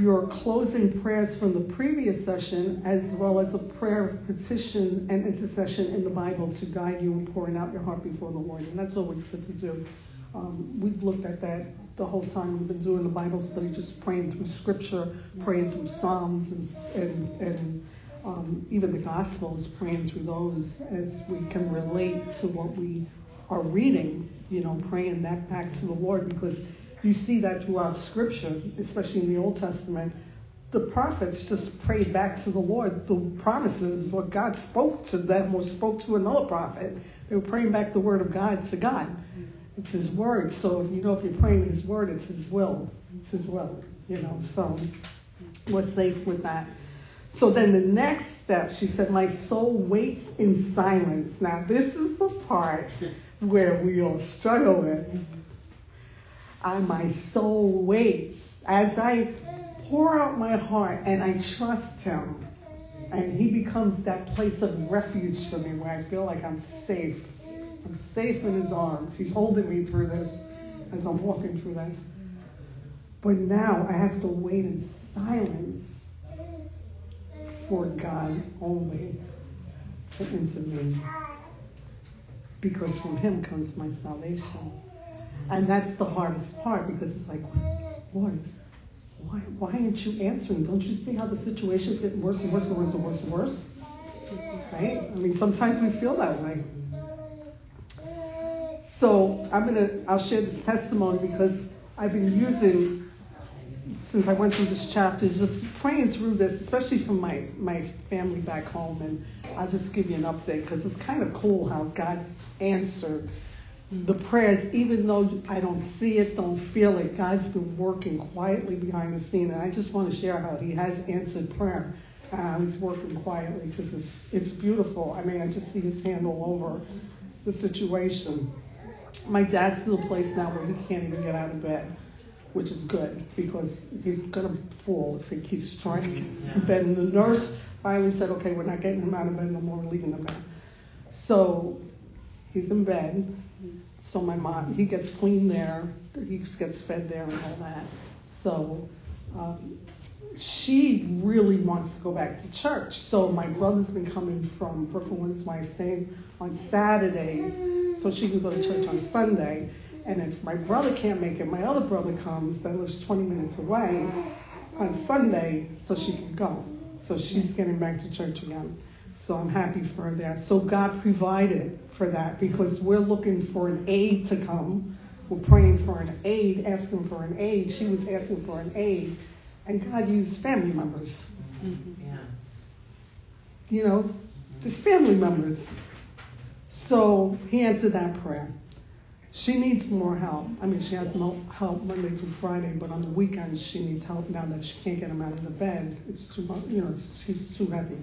your 0.00 0.28
closing 0.28 1.02
prayers 1.02 1.38
from 1.38 1.52
the 1.52 1.74
previous 1.74 2.24
session, 2.24 2.80
as 2.86 3.12
well 3.16 3.38
as 3.38 3.52
a 3.52 3.58
prayer 3.58 4.08
of 4.08 4.26
petition 4.26 5.06
and 5.10 5.26
intercession 5.26 5.94
in 5.94 6.04
the 6.04 6.10
Bible 6.10 6.54
to 6.54 6.64
guide 6.64 7.02
you 7.02 7.12
in 7.12 7.26
pouring 7.26 7.58
out 7.58 7.70
your 7.70 7.82
heart 7.82 8.02
before 8.02 8.32
the 8.32 8.38
Lord. 8.38 8.62
And 8.62 8.78
that's 8.78 8.96
always 8.96 9.24
good 9.24 9.44
to 9.44 9.52
do. 9.52 9.86
Um, 10.34 10.80
we've 10.80 11.02
looked 11.02 11.26
at 11.26 11.42
that 11.42 11.66
the 11.96 12.06
whole 12.06 12.24
time 12.24 12.58
we've 12.58 12.68
been 12.68 12.78
doing 12.78 13.02
the 13.02 13.08
Bible 13.08 13.38
study, 13.38 13.70
just 13.70 14.00
praying 14.00 14.30
through 14.30 14.46
Scripture, 14.46 15.14
praying 15.40 15.72
through 15.72 15.86
Psalms, 15.86 16.52
and, 16.52 16.68
and, 16.94 17.40
and 17.40 17.86
um, 18.24 18.66
even 18.70 18.92
the 18.92 18.98
Gospels, 18.98 19.66
praying 19.66 20.06
through 20.06 20.22
those 20.22 20.80
as 20.90 21.22
we 21.28 21.46
can 21.48 21.70
relate 21.70 22.32
to 22.32 22.48
what 22.48 22.74
we 22.76 23.06
are 23.50 23.62
reading, 23.62 24.30
you 24.50 24.62
know, 24.62 24.80
praying 24.88 25.22
that 25.22 25.50
back 25.50 25.72
to 25.74 25.86
the 25.86 25.92
Lord 25.92 26.28
because 26.28 26.64
you 27.02 27.12
see 27.12 27.40
that 27.40 27.64
throughout 27.64 27.96
Scripture, 27.96 28.62
especially 28.78 29.20
in 29.20 29.34
the 29.34 29.40
Old 29.40 29.56
Testament. 29.56 30.12
The 30.70 30.80
prophets 30.80 31.46
just 31.46 31.78
prayed 31.82 32.14
back 32.14 32.42
to 32.44 32.50
the 32.50 32.58
Lord 32.58 33.06
the 33.06 33.16
promises, 33.42 34.10
what 34.10 34.30
God 34.30 34.56
spoke 34.56 35.06
to 35.08 35.18
them 35.18 35.54
or 35.54 35.62
spoke 35.62 36.02
to 36.04 36.16
another 36.16 36.46
prophet. 36.46 36.96
They 37.28 37.36
were 37.36 37.42
praying 37.42 37.72
back 37.72 37.92
the 37.92 38.00
word 38.00 38.22
of 38.22 38.32
God 38.32 38.64
to 38.70 38.76
God. 38.76 39.14
It's 39.78 39.92
His 39.92 40.08
word. 40.08 40.52
So 40.52 40.82
if 40.82 40.90
you 40.90 41.02
know 41.02 41.14
if 41.14 41.24
you're 41.24 41.34
praying 41.34 41.66
His 41.66 41.84
word, 41.84 42.10
it's 42.10 42.26
His 42.26 42.48
will. 42.50 42.90
It's 43.20 43.30
His 43.30 43.46
will. 43.46 43.82
You 44.08 44.22
know. 44.22 44.38
So 44.42 44.78
we're 45.70 45.86
safe 45.86 46.26
with 46.26 46.42
that. 46.42 46.66
So 47.28 47.50
then 47.50 47.72
the 47.72 47.80
next 47.80 48.42
step, 48.42 48.70
she 48.70 48.86
said, 48.86 49.10
My 49.10 49.26
soul 49.26 49.72
waits 49.72 50.36
in 50.36 50.74
silence. 50.74 51.40
Now, 51.40 51.64
this 51.66 51.96
is 51.96 52.18
the 52.18 52.28
part 52.28 52.90
where 53.40 53.82
we 53.82 54.02
all 54.02 54.20
struggle 54.20 54.82
with 54.82 55.26
and 56.64 56.86
my 56.86 57.08
soul 57.08 57.82
waits 57.82 58.60
as 58.66 58.98
I 58.98 59.32
pour 59.84 60.18
out 60.18 60.38
my 60.38 60.56
heart 60.56 61.00
and 61.06 61.22
I 61.22 61.38
trust 61.38 62.04
Him. 62.04 62.46
And 63.10 63.38
He 63.38 63.50
becomes 63.50 64.04
that 64.04 64.26
place 64.34 64.62
of 64.62 64.90
refuge 64.90 65.50
for 65.50 65.58
me 65.58 65.78
where 65.78 65.90
I 65.90 66.02
feel 66.02 66.24
like 66.24 66.44
I'm 66.44 66.62
safe. 66.86 67.22
I'm 67.84 67.94
safe 67.94 68.44
in 68.44 68.60
His 68.60 68.72
arms. 68.72 69.16
He's 69.16 69.32
holding 69.32 69.68
me 69.68 69.84
through 69.84 70.08
this 70.08 70.42
as 70.92 71.06
I'm 71.06 71.22
walking 71.22 71.58
through 71.60 71.74
this. 71.74 72.04
But 73.20 73.36
now 73.36 73.86
I 73.88 73.92
have 73.92 74.20
to 74.20 74.26
wait 74.26 74.64
in 74.64 74.80
silence 74.80 76.08
for 77.68 77.86
God 77.86 78.42
only 78.60 79.14
to 80.18 80.24
intervene. 80.24 81.00
Because 82.60 83.00
from 83.00 83.16
Him 83.16 83.42
comes 83.42 83.76
my 83.76 83.88
salvation. 83.88 84.72
And 85.50 85.66
that's 85.66 85.96
the 85.96 86.04
hardest 86.04 86.62
part 86.62 86.86
because 86.86 87.16
it's 87.16 87.28
like, 87.28 87.42
Lord, 88.14 88.38
why, 89.28 89.38
why 89.58 89.72
aren't 89.72 90.04
you 90.04 90.22
answering? 90.22 90.64
Don't 90.64 90.82
you 90.82 90.94
see 90.94 91.14
how 91.14 91.26
the 91.26 91.36
situation's 91.36 91.98
getting 91.98 92.20
worse 92.20 92.42
and 92.42 92.52
worse 92.52 92.66
and 92.66 92.76
worse 92.76 92.94
and 92.94 93.04
worse 93.04 93.22
and 93.22 93.32
worse? 93.32 93.68
Right? 94.72 94.98
I 94.98 95.18
mean, 95.18 95.32
sometimes 95.32 95.80
we 95.80 95.90
feel 95.90 96.16
that 96.16 96.40
way. 96.40 96.62
So 99.02 99.48
I'm 99.50 99.66
gonna 99.66 99.88
I'll 100.06 100.16
share 100.16 100.42
this 100.42 100.62
testimony 100.62 101.26
because 101.26 101.66
I've 101.98 102.12
been 102.12 102.38
using 102.38 103.10
since 104.04 104.28
I 104.28 104.32
went 104.32 104.54
through 104.54 104.66
this 104.66 104.94
chapter, 104.94 105.28
just 105.28 105.66
praying 105.74 106.12
through 106.12 106.34
this, 106.34 106.60
especially 106.60 106.98
from 106.98 107.20
my, 107.20 107.42
my 107.58 107.82
family 107.82 108.38
back 108.38 108.62
home, 108.62 109.02
and 109.02 109.24
I'll 109.58 109.68
just 109.68 109.92
give 109.92 110.08
you 110.08 110.14
an 110.14 110.22
update 110.22 110.62
because 110.62 110.86
it's 110.86 110.94
kind 110.98 111.20
of 111.20 111.34
cool 111.34 111.68
how 111.68 111.82
God's 111.82 112.28
answered 112.60 113.28
the 113.90 114.14
prayers, 114.14 114.72
even 114.72 115.08
though 115.08 115.42
I 115.48 115.58
don't 115.58 115.80
see 115.80 116.18
it, 116.18 116.36
don't 116.36 116.56
feel 116.56 116.96
it, 116.98 117.16
God's 117.16 117.48
been 117.48 117.76
working 117.76 118.20
quietly 118.28 118.76
behind 118.76 119.14
the 119.14 119.18
scene. 119.18 119.50
And 119.50 119.60
I 119.60 119.72
just 119.72 119.92
want 119.92 120.12
to 120.12 120.16
share 120.16 120.38
how 120.38 120.54
He 120.58 120.70
has 120.74 121.08
answered 121.08 121.52
prayer. 121.58 121.92
Uh, 122.30 122.60
he's 122.60 122.78
working 122.78 123.16
quietly 123.24 123.66
because 123.66 123.92
it's, 123.92 124.32
it's 124.32 124.52
beautiful. 124.52 125.12
I 125.14 125.24
mean, 125.24 125.42
I 125.42 125.48
just 125.48 125.72
see 125.72 125.80
His 125.80 126.04
hand 126.04 126.24
all 126.24 126.44
over 126.54 126.80
the 127.44 127.52
situation. 127.52 128.54
My 129.28 129.42
dad's 129.42 129.84
to 129.84 129.90
the 129.96 130.06
place 130.06 130.36
now 130.36 130.50
where 130.50 130.66
he 130.66 130.74
can't 130.86 131.04
even 131.04 131.22
get 131.22 131.34
out 131.34 131.50
of 131.50 131.62
bed, 131.62 131.94
which 132.52 132.70
is 132.70 132.84
good 132.84 133.24
because 133.36 133.88
he's 134.02 134.24
going 134.24 134.48
to 134.48 134.76
fall 134.76 135.18
if 135.20 135.28
he 135.28 135.40
keeps 135.40 135.76
trying 135.76 136.42
yes. 136.44 136.66
bed. 136.66 136.84
And 136.84 136.96
the 136.96 137.18
nurse 137.18 137.56
finally 137.82 138.10
said, 138.10 138.30
okay, 138.30 138.52
we're 138.52 138.62
not 138.62 138.80
getting 138.80 139.02
him 139.02 139.14
out 139.14 139.26
of 139.26 139.36
bed 139.36 139.50
no 139.50 139.60
more, 139.60 139.78
we're 139.78 139.90
leaving 139.90 140.12
him 140.12 140.24
there. 140.24 140.36
So 141.10 141.80
he's 142.52 142.70
in 142.70 142.84
bed 142.84 143.34
so 144.02 144.20
my 144.20 144.36
mom, 144.36 144.74
he 144.74 144.84
gets 144.84 145.14
clean 145.14 145.46
there, 145.46 145.88
he 146.28 146.38
gets 146.38 146.82
fed 146.82 147.08
there 147.08 147.22
and 147.22 147.32
all 147.44 147.56
that. 147.60 147.84
So 148.24 148.88
um, 149.38 149.78
she 150.36 151.20
really 151.22 151.56
wants 151.56 151.96
to 151.96 152.04
go 152.04 152.12
back 152.12 152.40
to 152.40 152.52
church. 152.52 152.98
So 152.98 153.28
my 153.28 153.46
brother's 153.46 153.90
been 153.90 154.10
coming 154.10 154.48
from 154.58 154.86
Brooklyn 154.86 155.20
with 155.20 155.32
his 155.32 155.44
wife 155.44 155.74
staying 155.74 156.16
on 156.40 156.54
Saturdays 156.54 158.00
so 158.00 158.10
she 158.10 158.28
can 158.28 158.40
go 158.40 158.50
to 158.50 158.62
church 158.62 158.86
on 158.88 159.02
Sunday. 159.04 159.70
And 160.04 160.20
if 160.20 160.42
my 160.42 160.54
brother 160.54 160.94
can't 160.94 161.20
make 161.20 161.38
it, 161.38 161.46
my 161.46 161.62
other 161.62 161.86
brother 161.86 162.12
comes 162.18 162.62
that 162.62 162.74
lives 162.74 163.04
20 163.04 163.22
minutes 163.22 163.58
away 163.58 164.10
on 164.78 164.94
Sunday 165.06 165.68
so 165.84 165.94
she 165.94 166.12
can 166.12 166.34
go. 166.34 166.64
So 166.98 167.18
she's 167.18 167.52
getting 167.52 167.78
back 167.78 167.98
to 168.00 168.10
church 168.10 168.42
again. 168.42 168.76
So 169.14 169.36
I'm 169.36 169.48
happy 169.48 169.82
for 169.82 170.02
her 170.02 170.14
there. 170.14 170.36
So 170.36 170.58
God 170.58 171.00
provided 171.02 171.78
for 171.92 172.08
that 172.08 172.40
because 172.40 172.80
we're 172.80 172.98
looking 172.98 173.44
for 173.44 173.68
an 173.68 173.84
aid 173.86 174.26
to 174.28 174.36
come. 174.36 174.98
We're 175.28 175.38
praying 175.38 175.78
for 175.78 176.00
an 176.00 176.18
aid, 176.24 176.66
asking 176.66 177.08
for 177.08 177.22
an 177.22 177.36
aid. 177.38 177.70
She 177.70 177.86
was 177.86 178.08
asking 178.08 178.44
for 178.44 178.60
an 178.60 178.72
aide. 178.74 179.16
And 179.66 179.90
God 179.90 180.08
used 180.08 180.42
family 180.42 180.72
members. 180.72 181.26
Yes. 181.62 182.68
You 183.68 183.84
know, 183.84 184.14
there's 184.60 184.76
family 184.76 185.14
members. 185.14 185.68
So 186.68 187.38
he 187.50 187.62
answered 187.62 187.92
that 187.92 188.20
prayer. 188.22 188.48
She 189.30 189.58
needs 189.58 189.90
more 189.90 190.14
help. 190.14 190.48
I 190.60 190.66
mean, 190.66 190.80
she 190.80 190.94
has 190.94 191.14
no 191.14 191.40
help 191.50 191.82
Monday 191.84 192.10
through 192.10 192.32
Friday, 192.32 192.72
but 192.74 192.90
on 192.90 193.00
the 193.00 193.08
weekends 193.08 193.62
she 193.62 193.82
needs 193.82 194.04
help 194.04 194.28
now 194.28 194.44
that 194.46 194.62
she 194.62 194.78
can't 194.82 195.00
get 195.00 195.10
him 195.10 195.22
out 195.22 195.32
of 195.32 195.42
the 195.42 195.50
bed. 195.50 195.98
It's 196.08 196.34
too 196.34 196.42
much, 196.42 196.64
you 196.68 196.82
know, 196.82 196.90
he's 196.90 197.56
too 197.56 197.66
heavy 197.66 197.96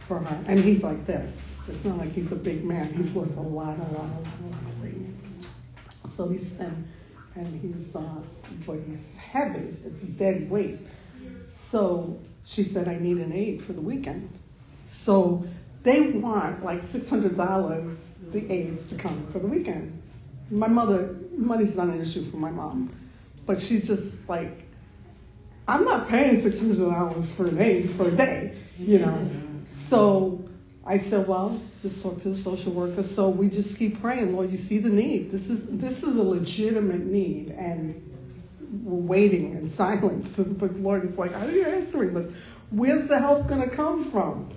for 0.00 0.18
her. 0.18 0.44
And 0.46 0.60
he's 0.60 0.82
like 0.82 1.06
this. 1.06 1.54
It's 1.68 1.84
not 1.84 1.96
like 1.98 2.12
he's 2.12 2.30
a 2.30 2.36
big 2.36 2.62
man. 2.62 2.92
He's 2.92 3.14
lost 3.14 3.36
a 3.36 3.40
lot, 3.40 3.78
a 3.78 3.82
lot, 3.82 3.90
a 3.90 3.94
lot, 3.94 4.04
a 4.04 4.46
lot 4.46 4.60
of 4.60 4.82
weight. 4.82 4.96
So 6.10 6.28
he's 6.28 6.58
and 7.36 7.60
he's 7.60 7.94
uh, 7.94 8.02
but 8.66 8.78
he's 8.86 9.16
heavy. 9.18 9.76
It's 9.84 10.02
a 10.02 10.06
dead 10.06 10.50
weight. 10.50 10.78
So 11.48 12.18
she 12.44 12.62
said, 12.62 12.88
I 12.88 12.98
need 12.98 13.18
an 13.18 13.32
aide 13.32 13.62
for 13.62 13.72
the 13.72 13.80
weekend. 13.80 14.30
So 14.88 15.44
they 15.82 16.08
want 16.08 16.64
like 16.64 16.82
six 16.82 17.08
hundred 17.08 17.36
dollars 17.36 17.98
the 18.30 18.50
aides 18.52 18.88
to 18.88 18.96
come 18.96 19.26
for 19.32 19.38
the 19.38 19.46
weekend. 19.46 20.02
My 20.50 20.68
mother, 20.68 21.16
money's 21.36 21.76
not 21.76 21.88
an 21.88 22.00
issue 22.00 22.28
for 22.30 22.36
my 22.36 22.50
mom, 22.50 22.92
but 23.46 23.58
she's 23.60 23.86
just 23.86 24.28
like, 24.28 24.64
I'm 25.68 25.84
not 25.84 26.08
paying 26.08 26.40
six 26.40 26.60
hundred 26.60 26.78
dollars 26.78 27.30
for 27.30 27.46
an 27.46 27.60
aide 27.60 27.90
for 27.90 28.08
a 28.08 28.12
day, 28.12 28.56
you 28.78 28.98
know. 29.00 29.30
So 29.66 30.45
I 30.88 30.98
said, 30.98 31.26
well, 31.26 31.60
just 31.82 32.00
talk 32.00 32.20
to 32.20 32.28
the 32.28 32.36
social 32.36 32.70
worker. 32.70 33.02
So 33.02 33.28
we 33.28 33.48
just 33.48 33.76
keep 33.76 34.00
praying, 34.00 34.36
Lord, 34.36 34.52
you 34.52 34.56
see 34.56 34.78
the 34.78 34.88
need. 34.88 35.32
This 35.32 35.50
is 35.50 35.66
this 35.78 36.04
is 36.04 36.16
a 36.16 36.22
legitimate 36.22 37.04
need, 37.04 37.50
and 37.50 38.00
we're 38.84 38.94
waiting 38.94 39.52
in 39.52 39.68
silence. 39.68 40.38
But 40.58 40.76
Lord, 40.76 41.04
it's 41.04 41.18
like, 41.18 41.32
how 41.32 41.44
are 41.44 41.50
you 41.50 41.64
answering 41.64 42.14
this? 42.14 42.32
Where's 42.70 43.08
the 43.08 43.18
help 43.18 43.48
to 43.48 43.68
come 43.68 44.04
from? 44.12 44.48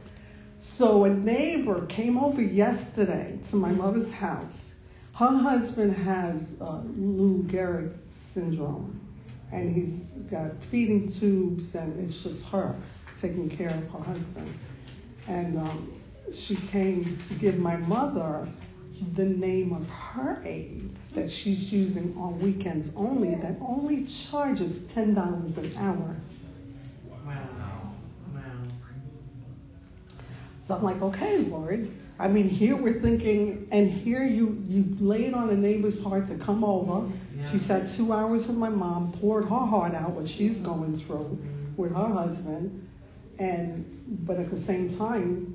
So 0.60 1.06
a 1.06 1.10
neighbor 1.10 1.86
came 1.88 2.18
over 2.18 2.42
yesterday 2.42 3.40
to 3.50 3.56
my 3.56 3.72
mother's 3.72 4.12
house. 4.12 4.76
Her 5.16 5.36
husband 5.36 5.96
has 5.96 6.58
uh, 6.62 6.82
Lou 6.96 7.44
Gehrig 7.44 7.92
syndrome, 8.08 9.00
and 9.52 9.74
he's 9.74 10.10
got 10.30 10.64
feeding 10.66 11.10
tubes, 11.12 11.74
and 11.74 12.00
it's 12.00 12.22
just 12.24 12.46
her 12.48 12.76
taking 13.20 13.50
care 13.50 13.70
of 13.70 13.90
her 13.92 14.04
husband. 14.04 14.54
And 15.28 15.58
um, 15.58 15.99
she 16.34 16.56
came 16.56 17.18
to 17.28 17.34
give 17.36 17.58
my 17.58 17.78
mother 17.78 18.48
the 19.16 19.26
name 19.26 19.74
of 19.74 19.90
her 19.90 20.42
aide 20.46 20.90
that 21.14 21.32
she's 21.32 21.72
using 21.72 22.16
on 22.18 22.40
weekends 22.40 22.92
only, 22.96 23.36
that 23.36 23.56
only 23.62 24.06
charges 24.06 24.82
$10 24.94 25.58
an 25.58 25.78
hour. 25.78 26.16
Wow. 27.26 27.36
Wow. 28.34 28.42
So 30.62 30.76
I'm 30.76 30.84
like, 30.84 31.02
okay, 31.02 31.38
Lord. 31.40 31.90
I 32.20 32.28
mean, 32.28 32.50
here 32.50 32.76
we're 32.76 33.00
thinking, 33.00 33.68
and 33.72 33.90
here 33.90 34.24
you 34.24 34.62
you 34.68 34.98
laid 35.00 35.34
on 35.34 35.50
a 35.50 35.56
neighbor's 35.56 36.04
heart 36.04 36.28
to 36.28 36.36
come 36.36 36.66
over. 36.66 37.10
Yeah. 37.38 37.50
She 37.50 37.60
sat 37.60 37.90
two 37.90 38.12
hours 38.12 38.46
with 38.46 38.58
my 38.58 38.68
mom, 38.68 39.14
poured 39.14 39.46
her 39.46 39.66
heart 39.66 39.96
out 39.96 40.12
what 40.12 40.28
she's 40.28 40.60
going 40.60 40.98
through 41.00 41.40
with 41.78 41.96
her 41.96 42.08
husband, 42.08 42.90
and 43.40 43.86
but 44.26 44.38
at 44.38 44.50
the 44.50 44.58
same 44.58 44.90
time, 44.90 45.49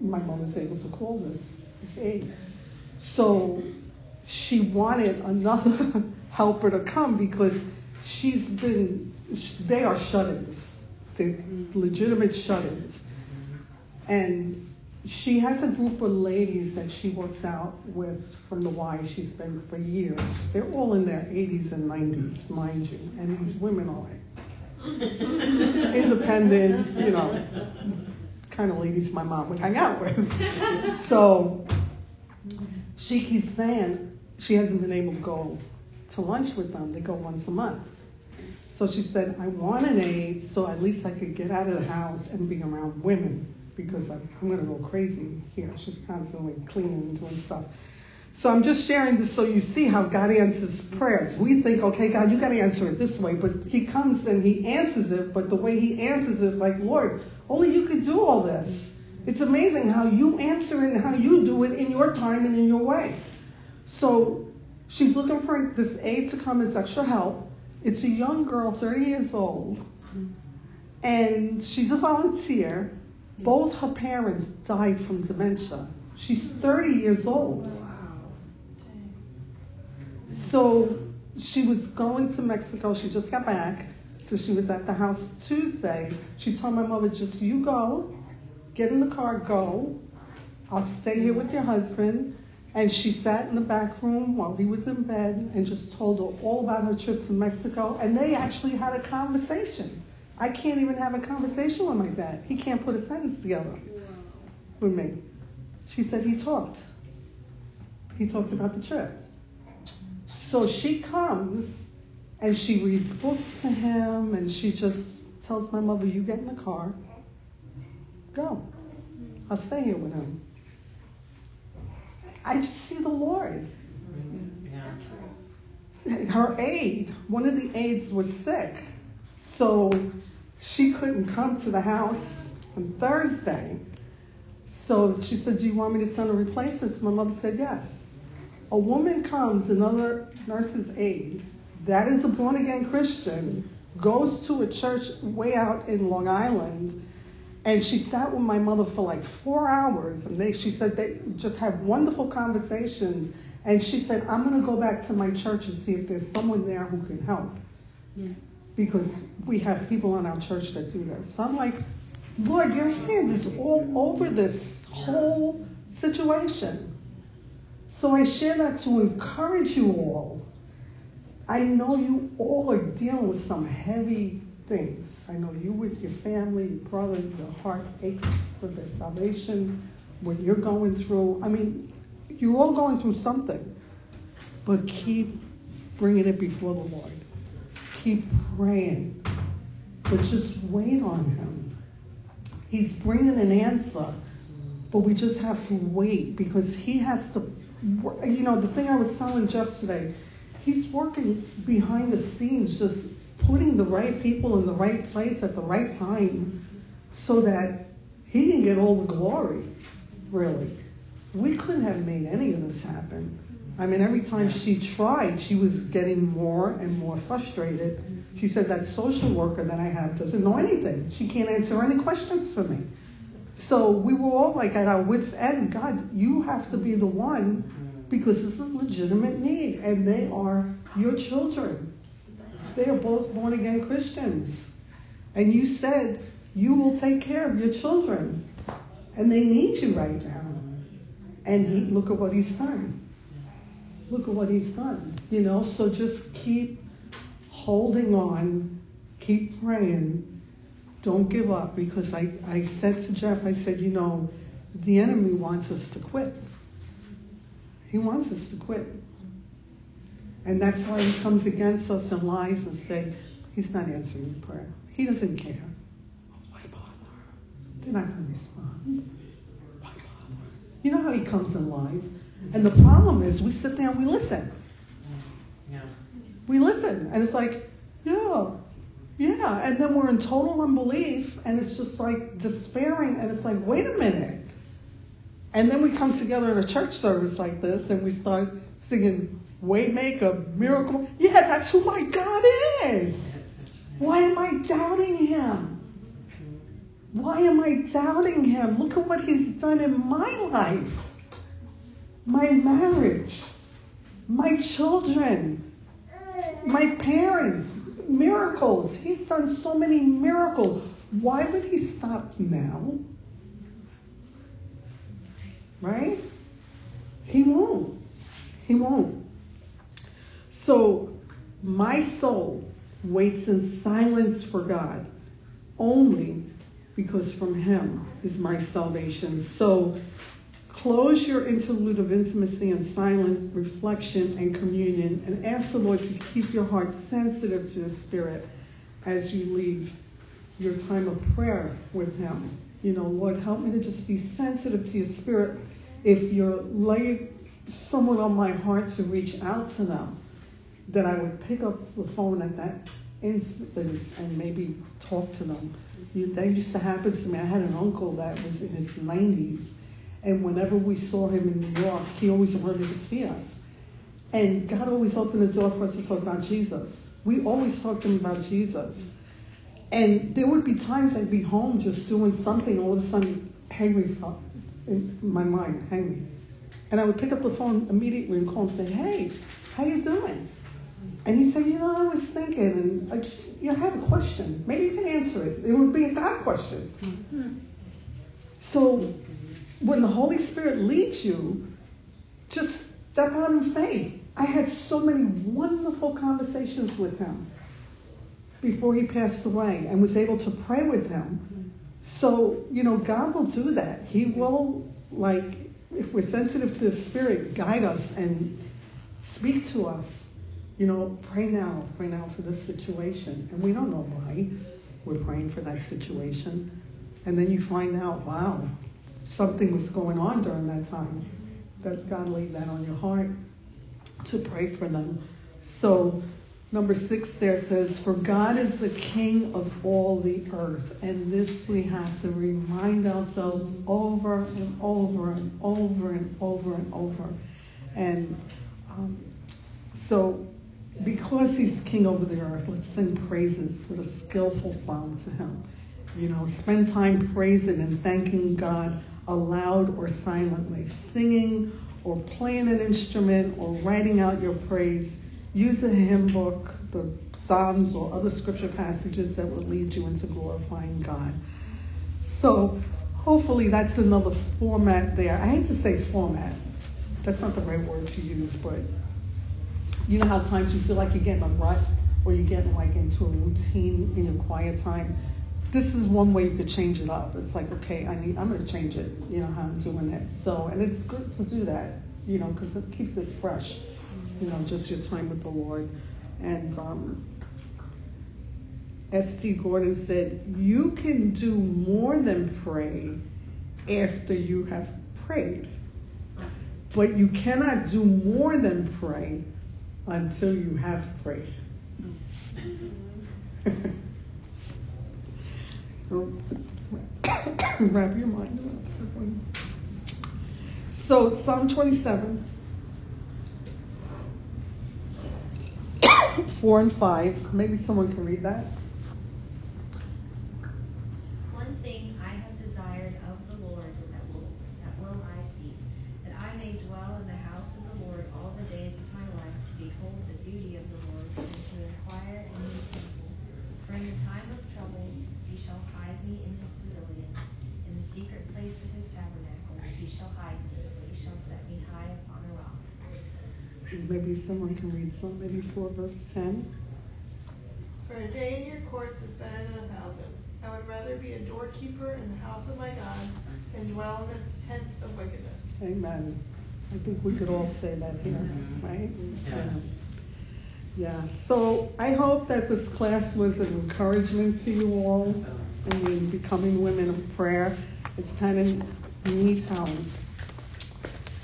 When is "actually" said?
98.36-98.76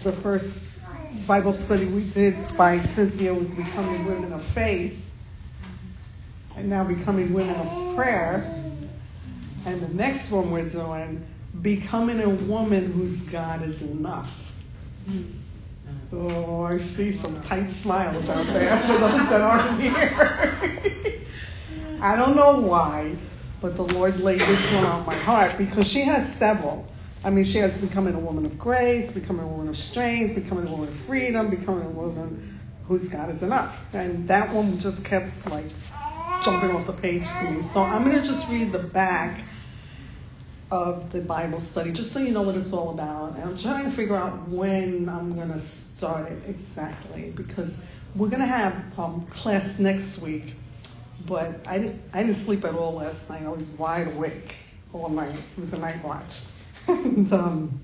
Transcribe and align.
the 0.03 0.12
first 0.12 0.79
Bible 1.27 1.53
study 1.55 1.87
we 1.87 2.05
did 2.05 2.37
by 2.57 2.81
Cynthia 2.81 3.33
was 3.33 3.55
becoming 3.55 4.05
women 4.05 4.33
of 4.33 4.42
faith, 4.42 5.12
and 6.57 6.68
now 6.68 6.85
becoming 6.85 7.33
women 7.33 7.57
of 7.57 7.96
prayer. 7.96 8.53
And 9.64 9.81
the 9.81 9.88
next 9.88 10.31
one 10.31 10.51
we're 10.51 10.68
doing, 10.68 11.25
becoming 11.62 12.20
a 12.20 12.28
woman 12.28 12.92
whose 12.92 13.20
God 13.20 13.62
is 13.62 13.82
enough. 13.82 14.52
Hmm. 15.06 15.22
Oh, 16.12 16.62
I 16.62 16.76
see 16.76 17.10
some 17.12 17.40
tight 17.42 17.70
smiles 17.70 18.30
out 18.30 18.46
there 18.46 18.80
for 18.82 18.98
those 18.98 19.28
that 19.28 19.40
aren't 19.40 19.80
here. 19.80 21.20
I 22.00 22.14
don't 22.16 22.36
know 22.36 22.60
why, 22.60 23.16
but 23.60 23.76
the 23.76 23.82
Lord 23.82 24.20
laid 24.20 24.40
this 24.40 24.72
one 24.72 24.84
on 24.84 25.04
my 25.06 25.16
heart 25.16 25.56
because 25.58 25.90
she 25.90 26.02
has 26.02 26.32
several. 26.34 26.86
I 27.24 27.30
mean, 27.30 27.44
she 27.44 27.58
has 27.58 27.76
becoming 27.76 28.14
a 28.14 28.20
woman 28.20 28.46
of 28.46 28.58
grace, 28.58 29.10
becoming 29.10 29.42
a 29.42 29.48
woman 29.48 29.68
of 29.68 29.76
strength, 29.76 30.34
becoming 30.34 30.68
a 30.68 30.70
woman 30.70 30.88
of 30.88 30.94
freedom, 30.94 31.50
becoming 31.50 31.86
a 31.86 31.90
woman 31.90 32.60
whose 32.86 33.08
God 33.08 33.30
is 33.30 33.42
enough. 33.42 33.86
And 33.92 34.28
that 34.28 34.54
one 34.54 34.78
just 34.78 35.04
kept 35.04 35.50
like 35.50 35.66
jumping 36.44 36.70
off 36.70 36.86
the 36.86 36.92
page 36.92 37.26
to 37.40 37.50
me. 37.50 37.62
So 37.62 37.80
I'm 37.80 38.04
going 38.04 38.16
to 38.16 38.22
just 38.22 38.48
read 38.48 38.72
the 38.72 38.78
back 38.78 39.42
of 40.70 41.12
the 41.12 41.20
Bible 41.20 41.61
study, 41.61 41.92
just 41.92 42.12
so 42.12 42.18
you 42.18 42.33
know 42.33 42.42
what 42.42 42.57
it's 42.57 42.72
all 42.72 42.90
about. 42.90 43.35
And 43.35 43.44
I'm 43.44 43.57
trying 43.57 43.85
to 43.85 43.90
figure 43.90 44.16
out 44.16 44.48
when 44.48 45.09
I'm 45.09 45.35
going 45.35 45.50
to 45.50 45.59
start 45.59 46.31
it 46.31 46.42
exactly 46.48 47.33
because 47.37 47.79
we're 48.14 48.29
going 48.29 48.40
to 48.40 48.46
have 48.46 48.98
um, 48.98 49.26
class 49.26 49.79
next 49.79 50.20
week. 50.20 50.55
But 51.26 51.61
I 51.66 51.79
didn't, 51.79 52.02
I 52.12 52.22
didn't 52.22 52.37
sleep 52.37 52.64
at 52.64 52.74
all 52.74 52.94
last 52.94 53.29
night. 53.29 53.44
I 53.44 53.48
was 53.48 53.68
wide 53.68 54.09
awake 54.09 54.55
all 54.92 55.09
night. 55.09 55.35
It 55.35 55.61
was 55.61 55.72
a 55.72 55.81
night 55.81 56.02
watch. 56.05 56.40
and 56.88 57.33
um, 57.33 57.81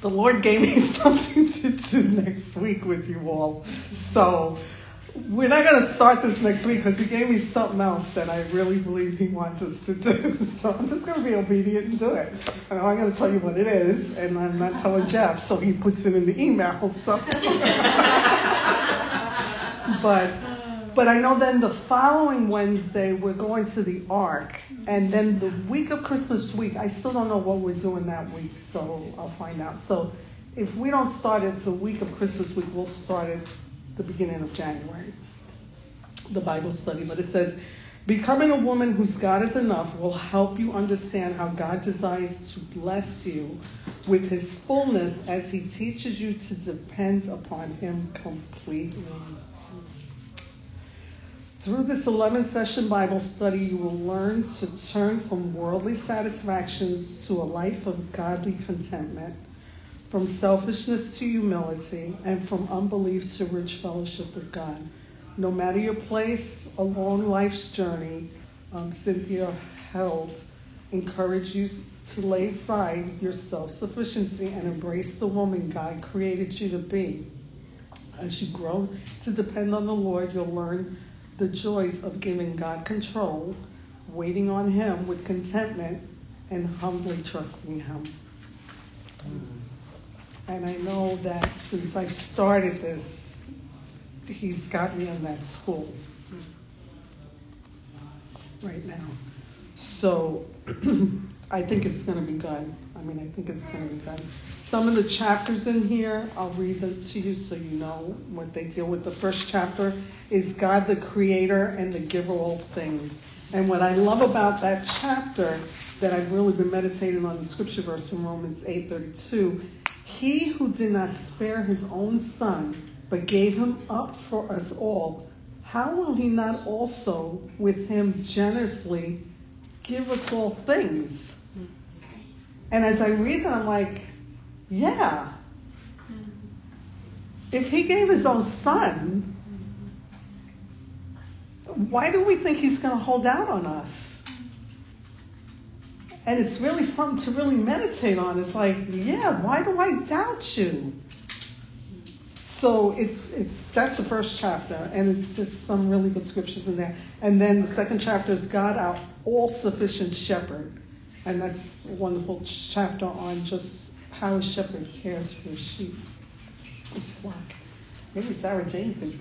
the 0.00 0.10
Lord 0.10 0.42
gave 0.42 0.62
me 0.62 0.80
something 0.80 1.48
to 1.48 1.70
do 1.70 2.02
next 2.02 2.56
week 2.56 2.84
with 2.84 3.08
you 3.08 3.28
all. 3.28 3.64
So 3.90 4.58
we're 5.28 5.48
not 5.48 5.64
going 5.64 5.82
to 5.82 5.88
start 5.88 6.22
this 6.22 6.40
next 6.40 6.66
week 6.66 6.78
because 6.78 6.98
he 6.98 7.04
gave 7.06 7.28
me 7.28 7.38
something 7.38 7.80
else 7.80 8.06
that 8.10 8.28
I 8.28 8.42
really 8.50 8.78
believe 8.78 9.18
he 9.18 9.28
wants 9.28 9.62
us 9.62 9.84
to 9.86 9.94
do. 9.94 10.36
So 10.58 10.72
I'm 10.72 10.88
just 10.88 11.06
going 11.06 11.22
to 11.22 11.24
be 11.24 11.36
obedient 11.36 11.86
and 11.86 11.98
do 11.98 12.14
it. 12.14 12.32
And 12.68 12.80
I'm 12.80 12.96
going 12.96 13.12
to 13.12 13.16
tell 13.16 13.32
you 13.32 13.38
what 13.38 13.56
it 13.56 13.68
is, 13.68 14.16
and 14.18 14.36
I'm 14.36 14.58
not 14.58 14.78
telling 14.78 15.06
Jeff, 15.06 15.38
so 15.38 15.56
he 15.56 15.72
puts 15.72 16.04
it 16.04 16.16
in 16.16 16.26
the 16.26 16.42
email. 16.42 16.90
So, 16.90 17.16
but 20.02 20.32
but 20.96 21.06
I 21.06 21.18
know 21.20 21.38
then 21.38 21.60
the 21.60 21.70
following 21.70 22.48
Wednesday 22.48 23.12
we're 23.12 23.34
going 23.34 23.66
to 23.66 23.84
the 23.84 24.02
Ark, 24.10 24.58
and 24.88 25.12
then 25.12 25.38
the 25.38 25.50
week 25.70 25.90
of 25.90 26.02
Christmas 26.02 26.52
week, 26.52 26.76
I 26.76 26.88
still 26.88 27.12
don't 27.12 27.28
know 27.28 27.38
what 27.38 27.58
we're 27.58 27.74
doing 27.74 28.06
that 28.06 28.32
week, 28.32 28.58
so 28.58 29.12
I'll 29.16 29.30
find 29.30 29.62
out. 29.62 29.80
So 29.80 30.10
if 30.56 30.74
we 30.76 30.90
don't 30.90 31.10
start 31.10 31.44
it 31.44 31.64
the 31.64 31.70
week 31.70 32.02
of 32.02 32.12
Christmas 32.16 32.56
week, 32.56 32.66
we'll 32.74 32.84
start 32.84 33.28
it 33.28 33.38
the 33.98 34.04
beginning 34.04 34.40
of 34.40 34.54
January, 34.54 35.12
the 36.30 36.40
Bible 36.40 36.72
study. 36.72 37.04
But 37.04 37.18
it 37.18 37.24
says, 37.24 37.60
becoming 38.06 38.50
a 38.50 38.56
woman 38.56 38.92
whose 38.92 39.16
God 39.16 39.42
is 39.42 39.56
enough 39.56 39.94
will 39.98 40.12
help 40.12 40.58
you 40.58 40.72
understand 40.72 41.34
how 41.34 41.48
God 41.48 41.82
desires 41.82 42.54
to 42.54 42.60
bless 42.60 43.26
you 43.26 43.58
with 44.06 44.30
His 44.30 44.58
fullness 44.60 45.26
as 45.28 45.50
He 45.50 45.62
teaches 45.68 46.20
you 46.20 46.32
to 46.32 46.54
depend 46.54 47.28
upon 47.28 47.74
Him 47.74 48.10
completely. 48.14 49.04
Through 51.60 51.84
this 51.84 52.06
11 52.06 52.44
session 52.44 52.88
Bible 52.88 53.18
study, 53.18 53.58
you 53.58 53.76
will 53.76 53.98
learn 53.98 54.44
to 54.44 54.90
turn 54.92 55.18
from 55.18 55.52
worldly 55.52 55.94
satisfactions 55.94 57.26
to 57.26 57.34
a 57.34 57.42
life 57.42 57.88
of 57.88 58.12
godly 58.12 58.52
contentment, 58.52 59.34
from 60.10 60.26
selfishness 60.26 61.18
to 61.18 61.28
humility, 61.28 62.16
and 62.24 62.48
from 62.48 62.66
unbelief 62.70 63.36
to 63.36 63.44
rich 63.46 63.74
fellowship 63.76 64.34
with 64.34 64.50
God. 64.50 64.78
No 65.36 65.50
matter 65.50 65.78
your 65.78 65.94
place 65.94 66.70
along 66.78 67.28
life's 67.28 67.70
journey, 67.70 68.30
um, 68.72 68.90
Cynthia 68.90 69.54
Heald 69.92 70.32
encourage 70.92 71.54
you 71.54 71.68
to 72.06 72.20
lay 72.22 72.48
aside 72.48 73.20
your 73.20 73.32
self 73.32 73.70
sufficiency 73.70 74.46
and 74.48 74.66
embrace 74.66 75.16
the 75.16 75.26
woman 75.26 75.68
God 75.70 76.02
created 76.02 76.58
you 76.58 76.70
to 76.70 76.78
be. 76.78 77.26
As 78.18 78.42
you 78.42 78.52
grow 78.56 78.88
to 79.22 79.30
depend 79.30 79.74
on 79.74 79.86
the 79.86 79.94
Lord, 79.94 80.34
you'll 80.34 80.46
learn 80.46 80.96
the 81.36 81.48
joys 81.48 82.02
of 82.02 82.18
giving 82.18 82.56
God 82.56 82.84
control, 82.84 83.54
waiting 84.08 84.50
on 84.50 84.72
Him 84.72 85.06
with 85.06 85.24
contentment, 85.24 86.02
and 86.50 86.66
humbly 86.66 87.22
trusting 87.22 87.80
Him. 87.80 88.12
And 90.48 90.66
I 90.66 90.76
know 90.76 91.16
that 91.16 91.56
since 91.58 91.94
I 91.94 92.06
started 92.06 92.80
this, 92.80 93.42
He's 94.26 94.68
got 94.68 94.96
me 94.96 95.08
in 95.08 95.22
that 95.24 95.44
school 95.44 95.92
right 98.62 98.84
now. 98.84 99.04
So 99.74 100.44
I 101.50 101.62
think 101.62 101.86
it's 101.86 102.02
going 102.02 102.18
to 102.24 102.32
be 102.32 102.38
good. 102.38 102.74
I 102.96 103.02
mean, 103.02 103.20
I 103.20 103.26
think 103.34 103.48
it's 103.48 103.66
going 103.68 103.88
to 103.88 103.94
be 103.94 104.00
good. 104.00 104.20
Some 104.58 104.88
of 104.88 104.96
the 104.96 105.04
chapters 105.04 105.66
in 105.66 105.86
here, 105.86 106.28
I'll 106.36 106.50
read 106.50 106.80
them 106.80 107.00
to 107.00 107.20
you 107.20 107.34
so 107.34 107.54
you 107.54 107.78
know 107.78 108.16
what 108.30 108.52
they 108.52 108.64
deal 108.64 108.86
with. 108.86 109.04
The 109.04 109.10
first 109.10 109.48
chapter 109.48 109.94
is 110.30 110.52
God 110.52 110.86
the 110.86 110.96
creator 110.96 111.66
and 111.66 111.92
the 111.92 112.00
giver 112.00 112.32
of 112.32 112.40
all 112.40 112.58
things. 112.58 113.22
And 113.52 113.68
what 113.68 113.80
I 113.80 113.94
love 113.94 114.20
about 114.20 114.60
that 114.60 114.84
chapter 115.00 115.58
that 116.00 116.12
I've 116.12 116.30
really 116.32 116.52
been 116.52 116.70
meditating 116.70 117.24
on 117.24 117.38
the 117.38 117.44
scripture 117.44 117.82
verse 117.82 118.10
from 118.10 118.26
Romans 118.26 118.62
8:32, 118.64 119.62
he 120.08 120.48
who 120.48 120.70
did 120.70 120.92
not 120.92 121.12
spare 121.12 121.62
his 121.62 121.84
own 121.84 122.18
son, 122.18 122.90
but 123.10 123.26
gave 123.26 123.56
him 123.56 123.78
up 123.90 124.16
for 124.16 124.50
us 124.50 124.72
all, 124.72 125.28
how 125.62 125.94
will 125.94 126.14
he 126.14 126.28
not 126.28 126.66
also 126.66 127.42
with 127.58 127.88
him 127.88 128.22
generously 128.24 129.22
give 129.82 130.10
us 130.10 130.32
all 130.32 130.50
things? 130.50 131.36
And 132.72 132.84
as 132.84 133.02
I 133.02 133.08
read 133.08 133.44
that, 133.44 133.52
I'm 133.52 133.66
like, 133.66 134.00
yeah. 134.70 135.30
If 137.52 137.70
he 137.70 137.82
gave 137.82 138.08
his 138.08 138.24
own 138.24 138.40
son, 138.40 139.36
why 141.66 142.10
do 142.10 142.24
we 142.24 142.36
think 142.36 142.58
he's 142.58 142.78
going 142.78 142.96
to 142.98 143.02
hold 143.04 143.26
out 143.26 143.50
on 143.50 143.66
us? 143.66 144.17
And 146.28 146.38
it's 146.38 146.60
really 146.60 146.82
something 146.82 147.16
to 147.24 147.30
really 147.40 147.56
meditate 147.56 148.18
on. 148.18 148.38
It's 148.38 148.54
like, 148.54 148.76
yeah, 148.90 149.40
why 149.40 149.62
do 149.62 149.80
I 149.80 149.98
doubt 150.00 150.58
you? 150.58 150.92
So 152.34 152.92
it's 152.98 153.30
it's 153.32 153.70
that's 153.70 153.96
the 153.96 154.04
first 154.04 154.38
chapter, 154.38 154.90
and 154.92 155.08
it, 155.08 155.36
there's 155.36 155.58
some 155.58 155.88
really 155.88 156.10
good 156.10 156.22
scriptures 156.22 156.68
in 156.68 156.76
there. 156.76 156.94
And 157.22 157.40
then 157.40 157.62
the 157.62 157.66
second 157.66 158.00
chapter 158.00 158.32
is 158.32 158.46
God, 158.46 158.76
our 158.76 159.00
all-sufficient 159.24 160.12
shepherd, 160.12 160.82
and 161.24 161.40
that's 161.40 161.86
a 161.86 161.92
wonderful 161.94 162.42
chapter 162.44 163.06
on 163.06 163.42
just 163.46 163.92
how 164.10 164.34
a 164.34 164.42
shepherd 164.42 164.86
cares 165.02 165.32
for 165.32 165.48
his 165.48 165.60
sheep, 165.60 165.94
his 166.92 167.14
flock. 167.14 167.36
Maybe 168.14 168.34
Sarah 168.34 168.68
Jane 168.68 168.92
could 168.96 169.18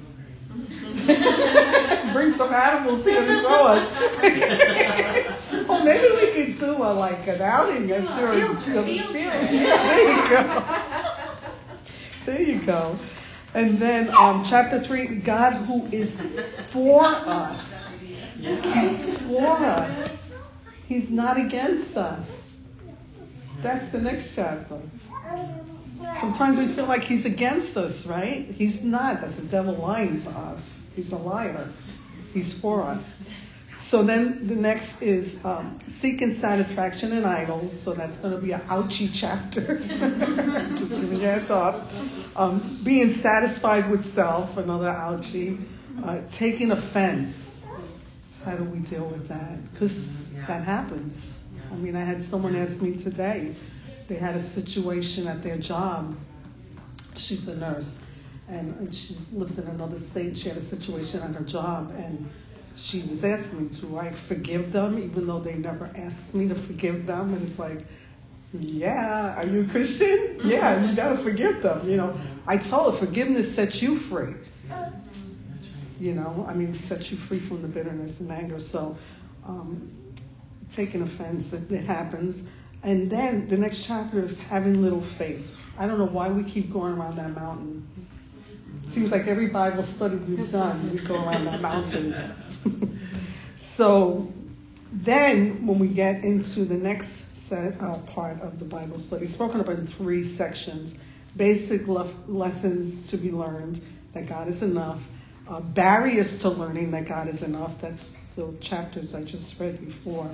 bring 2.11 2.33
some 2.33 2.53
animals 2.53 3.05
here 3.05 3.25
to 3.25 3.35
show 3.39 3.65
us. 3.65 5.23
or 5.69 5.83
maybe 5.83 6.07
we 6.15 6.31
could 6.45 6.59
do 6.59 6.75
a, 6.75 6.91
like 6.93 7.27
an 7.27 7.41
outing 7.41 7.91
at 7.91 8.03
your 8.19 8.33
Field 8.33 8.63
trip. 8.63 8.85
Field 8.85 9.09
trip. 9.09 9.23
Yeah, 9.51 9.87
there 9.87 10.09
you 10.09 10.29
go. 10.29 11.37
There 12.25 12.41
you 12.41 12.59
go. 12.65 12.99
And 13.53 13.79
then 13.79 14.09
um, 14.15 14.43
chapter 14.43 14.79
3 14.79 15.07
God 15.17 15.53
who 15.53 15.85
is 15.87 16.15
for 16.69 17.03
us. 17.03 17.97
He's 18.39 19.05
for 19.21 19.47
us. 19.47 20.31
He's 20.87 21.09
not 21.09 21.37
against 21.37 21.97
us. 21.97 22.43
That's 23.61 23.87
the 23.89 23.99
next 23.99 24.35
chapter. 24.35 24.79
Sometimes 26.15 26.59
we 26.59 26.67
feel 26.67 26.85
like 26.85 27.03
he's 27.03 27.25
against 27.25 27.77
us, 27.77 28.05
right? 28.07 28.45
He's 28.45 28.83
not. 28.83 29.21
That's 29.21 29.37
the 29.37 29.47
devil 29.47 29.73
lying 29.75 30.19
to 30.21 30.29
us. 30.29 30.85
He's 30.95 31.11
a 31.11 31.17
liar. 31.17 31.67
He's 32.33 32.53
for 32.53 32.83
us. 32.83 33.17
So 33.77 34.03
then 34.03 34.47
the 34.47 34.55
next 34.55 35.01
is 35.01 35.43
um, 35.45 35.77
seeking 35.87 36.33
satisfaction 36.33 37.11
in 37.13 37.25
idols. 37.25 37.79
So 37.79 37.93
that's 37.93 38.17
going 38.17 38.33
to 38.33 38.41
be 38.41 38.51
an 38.51 38.61
ouchy 38.69 39.07
chapter. 39.07 39.77
Just 39.79 40.91
giving 40.91 41.19
you 41.21 41.27
a 41.27 41.39
heads. 41.39 41.51
Um, 42.35 42.81
being 42.83 43.13
satisfied 43.13 43.89
with 43.89 44.05
self, 44.05 44.57
another 44.57 44.87
ouchie. 44.91 45.63
Uh, 46.03 46.21
taking 46.31 46.71
offense. 46.71 47.65
How 48.45 48.55
do 48.55 48.63
we 48.63 48.79
deal 48.79 49.05
with 49.05 49.27
that? 49.27 49.71
Because 49.71 50.35
that 50.47 50.63
happens. 50.63 51.45
I 51.71 51.75
mean, 51.75 51.95
I 51.95 52.01
had 52.01 52.21
someone 52.21 52.55
ask 52.55 52.81
me 52.81 52.95
today. 52.95 53.55
They 54.07 54.15
had 54.15 54.35
a 54.35 54.39
situation 54.39 55.27
at 55.27 55.43
their 55.43 55.57
job. 55.57 56.15
She's 57.15 57.47
a 57.47 57.57
nurse, 57.57 58.03
and 58.47 58.93
she 58.93 59.17
lives 59.33 59.59
in 59.59 59.67
another 59.67 59.97
state. 59.97 60.37
She 60.37 60.49
had 60.49 60.57
a 60.57 60.61
situation 60.61 61.21
at 61.21 61.35
her 61.35 61.43
job, 61.43 61.91
and 61.97 62.29
she 62.77 63.01
was 63.03 63.23
asking 63.23 63.63
me, 63.63 63.69
do 63.69 63.97
I 63.97 64.11
forgive 64.11 64.71
them, 64.71 64.99
even 64.99 65.25
though 65.27 65.39
they 65.39 65.55
never 65.55 65.89
asked 65.95 66.35
me 66.35 66.47
to 66.47 66.55
forgive 66.55 67.07
them? 67.07 67.33
And 67.33 67.41
it's 67.43 67.57
like, 67.57 67.79
yeah, 68.53 69.35
are 69.37 69.45
you 69.45 69.63
a 69.63 69.65
Christian? 69.65 70.39
Yeah, 70.43 70.85
you 70.85 70.95
gotta 70.95 71.17
forgive 71.17 71.61
them. 71.61 71.89
You 71.89 71.97
know, 71.97 72.15
I 72.45 72.57
told 72.57 72.93
her 72.93 73.05
forgiveness 73.05 73.53
sets 73.53 73.81
you 73.81 73.95
free. 73.95 74.35
You 75.99 76.13
know, 76.13 76.45
I 76.47 76.53
mean, 76.53 76.75
sets 76.75 77.11
you 77.11 77.17
free 77.17 77.39
from 77.39 77.63
the 77.63 77.67
bitterness 77.67 78.19
and 78.19 78.31
anger. 78.31 78.59
So, 78.59 78.95
um, 79.45 79.91
taking 80.69 81.01
offense, 81.01 81.53
it, 81.53 81.71
it 81.71 81.85
happens. 81.85 82.43
And 82.83 83.09
then 83.09 83.47
the 83.47 83.57
next 83.57 83.85
chapter 83.87 84.23
is 84.23 84.39
having 84.39 84.81
little 84.81 85.01
faith. 85.01 85.57
I 85.79 85.87
don't 85.87 85.97
know 85.97 86.05
why 86.05 86.29
we 86.29 86.43
keep 86.43 86.71
going 86.71 86.93
around 86.93 87.15
that 87.15 87.35
mountain. 87.35 87.87
Seems 88.89 89.11
like 89.11 89.27
every 89.27 89.47
Bible 89.47 89.83
study 89.83 90.15
we've 90.15 90.49
done, 90.49 90.93
we 90.93 90.99
go 90.99 91.15
around 91.15 91.45
that 91.45 91.61
mountain. 91.61 92.15
so 93.55 94.31
then, 94.91 95.67
when 95.67 95.79
we 95.79 95.87
get 95.87 96.23
into 96.23 96.65
the 96.65 96.77
next 96.77 97.35
set, 97.35 97.79
uh, 97.81 97.97
part 97.99 98.41
of 98.41 98.59
the 98.59 98.65
Bible 98.65 98.97
study, 98.97 99.27
spoken 99.27 99.59
about 99.59 99.79
in 99.79 99.85
three 99.85 100.23
sections 100.23 100.95
basic 101.35 101.87
le- 101.87 102.09
lessons 102.27 103.11
to 103.11 103.17
be 103.17 103.31
learned 103.31 103.79
that 104.13 104.27
God 104.27 104.47
is 104.47 104.63
enough, 104.63 105.07
uh, 105.47 105.59
barriers 105.59 106.39
to 106.39 106.49
learning 106.49 106.91
that 106.91 107.05
God 107.05 107.27
is 107.27 107.43
enough. 107.43 107.79
That's 107.79 108.15
the 108.35 108.51
chapters 108.59 109.13
I 109.13 109.23
just 109.23 109.59
read 109.59 109.79
before. 109.79 110.29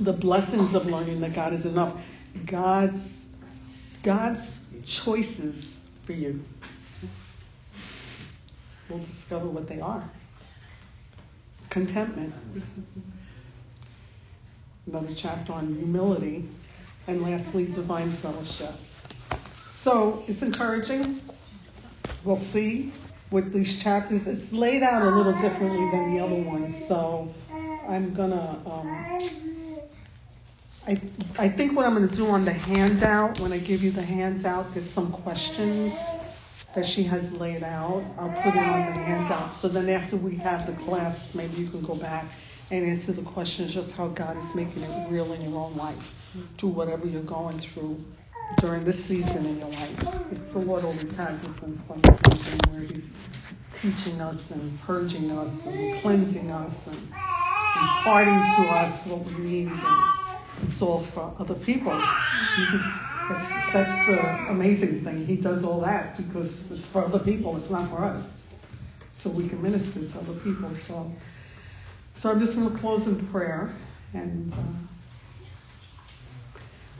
The 0.00 0.12
blessings 0.12 0.74
of 0.74 0.86
learning 0.86 1.20
that 1.20 1.34
God 1.34 1.52
is 1.52 1.66
enough. 1.66 2.04
God's 2.46 3.26
God's 4.02 4.60
choices 4.84 5.80
for 6.04 6.12
you. 6.12 6.42
We'll 8.88 8.98
discover 9.00 9.46
what 9.46 9.68
they 9.68 9.80
are. 9.80 10.10
Contentment. 11.70 12.34
Another 14.86 15.14
chapter 15.14 15.52
on 15.52 15.74
humility. 15.74 16.48
And 17.06 17.22
lastly, 17.22 17.66
divine 17.66 18.10
fellowship. 18.10 18.74
So 19.68 20.24
it's 20.26 20.42
encouraging. 20.42 21.20
We'll 22.24 22.36
see 22.36 22.92
with 23.30 23.52
these 23.52 23.82
chapters. 23.82 24.26
It's 24.26 24.52
laid 24.52 24.82
out 24.82 25.02
a 25.02 25.10
little 25.10 25.32
differently 25.32 25.90
than 25.90 26.14
the 26.14 26.20
other 26.22 26.36
ones. 26.36 26.76
So 26.86 27.32
I'm 27.88 28.12
going 28.14 28.30
to. 28.30 28.60
Um, 28.66 29.18
I, 30.86 31.00
I 31.38 31.48
think 31.48 31.76
what 31.76 31.86
I'm 31.86 31.94
going 31.94 32.08
to 32.08 32.14
do 32.14 32.26
on 32.28 32.44
the 32.44 32.52
handout, 32.52 33.38
when 33.38 33.52
I 33.52 33.58
give 33.58 33.82
you 33.82 33.90
the 33.90 34.02
handout, 34.02 34.72
there's 34.72 34.88
some 34.88 35.12
questions 35.12 35.94
that 36.74 36.86
she 36.86 37.02
has 37.04 37.32
laid 37.32 37.62
out. 37.62 38.04
I'll 38.18 38.30
put 38.30 38.54
it 38.54 38.58
on 38.62 38.86
the 38.86 38.92
handout. 38.92 39.50
So 39.50 39.68
then 39.68 39.88
after 39.88 40.16
we 40.16 40.36
have 40.36 40.66
the 40.66 40.72
class, 40.84 41.34
maybe 41.34 41.56
you 41.56 41.68
can 41.68 41.80
go 41.82 41.94
back 41.94 42.26
and 42.70 42.86
answer 42.86 43.12
the 43.12 43.22
questions 43.22 43.74
just 43.74 43.96
how 43.96 44.08
God 44.08 44.36
is 44.36 44.54
making 44.54 44.82
it 44.82 45.10
real 45.10 45.32
in 45.32 45.42
your 45.42 45.58
own 45.60 45.76
life 45.76 46.16
through 46.58 46.70
whatever 46.70 47.06
you're 47.06 47.22
going 47.22 47.58
through 47.58 48.02
during 48.58 48.84
this 48.84 49.04
season 49.04 49.46
in 49.46 49.58
your 49.58 49.68
life. 49.68 50.14
It's 50.30 50.46
the 50.46 50.60
Lord 50.60 50.84
always 50.84 51.10
has 51.16 51.44
us 51.44 51.62
in 51.62 51.78
some 51.78 52.00
season 52.02 52.58
where 52.70 52.82
He's 52.82 53.16
teaching 53.72 54.20
us 54.20 54.50
and 54.52 54.80
purging 54.82 55.30
us 55.32 55.66
and 55.66 55.96
cleansing 55.96 56.50
us 56.50 56.86
and 56.86 56.96
imparting 56.96 58.34
to 58.34 58.70
us 58.70 59.06
what 59.06 59.24
we 59.24 59.44
need. 59.44 59.68
And 59.68 60.68
it's 60.68 60.82
all 60.82 61.00
for 61.00 61.34
other 61.38 61.54
people. 61.54 62.00
That's, 63.30 63.72
that's 63.72 64.06
the 64.06 64.50
amazing 64.50 65.04
thing. 65.04 65.24
He 65.24 65.36
does 65.36 65.62
all 65.62 65.80
that 65.82 66.16
because 66.16 66.72
it's 66.72 66.88
for 66.88 67.04
other 67.04 67.20
people. 67.20 67.56
It's 67.56 67.70
not 67.70 67.88
for 67.88 68.02
us. 68.02 68.56
So 69.12 69.30
we 69.30 69.48
can 69.48 69.62
minister 69.62 70.04
to 70.08 70.18
other 70.18 70.32
people. 70.40 70.74
So, 70.74 71.12
so 72.12 72.28
I'm 72.32 72.40
just 72.40 72.58
going 72.58 72.72
to 72.72 72.78
close 72.78 73.06
in 73.06 73.24
prayer. 73.28 73.70
And 74.14 74.52
uh, 74.52 74.56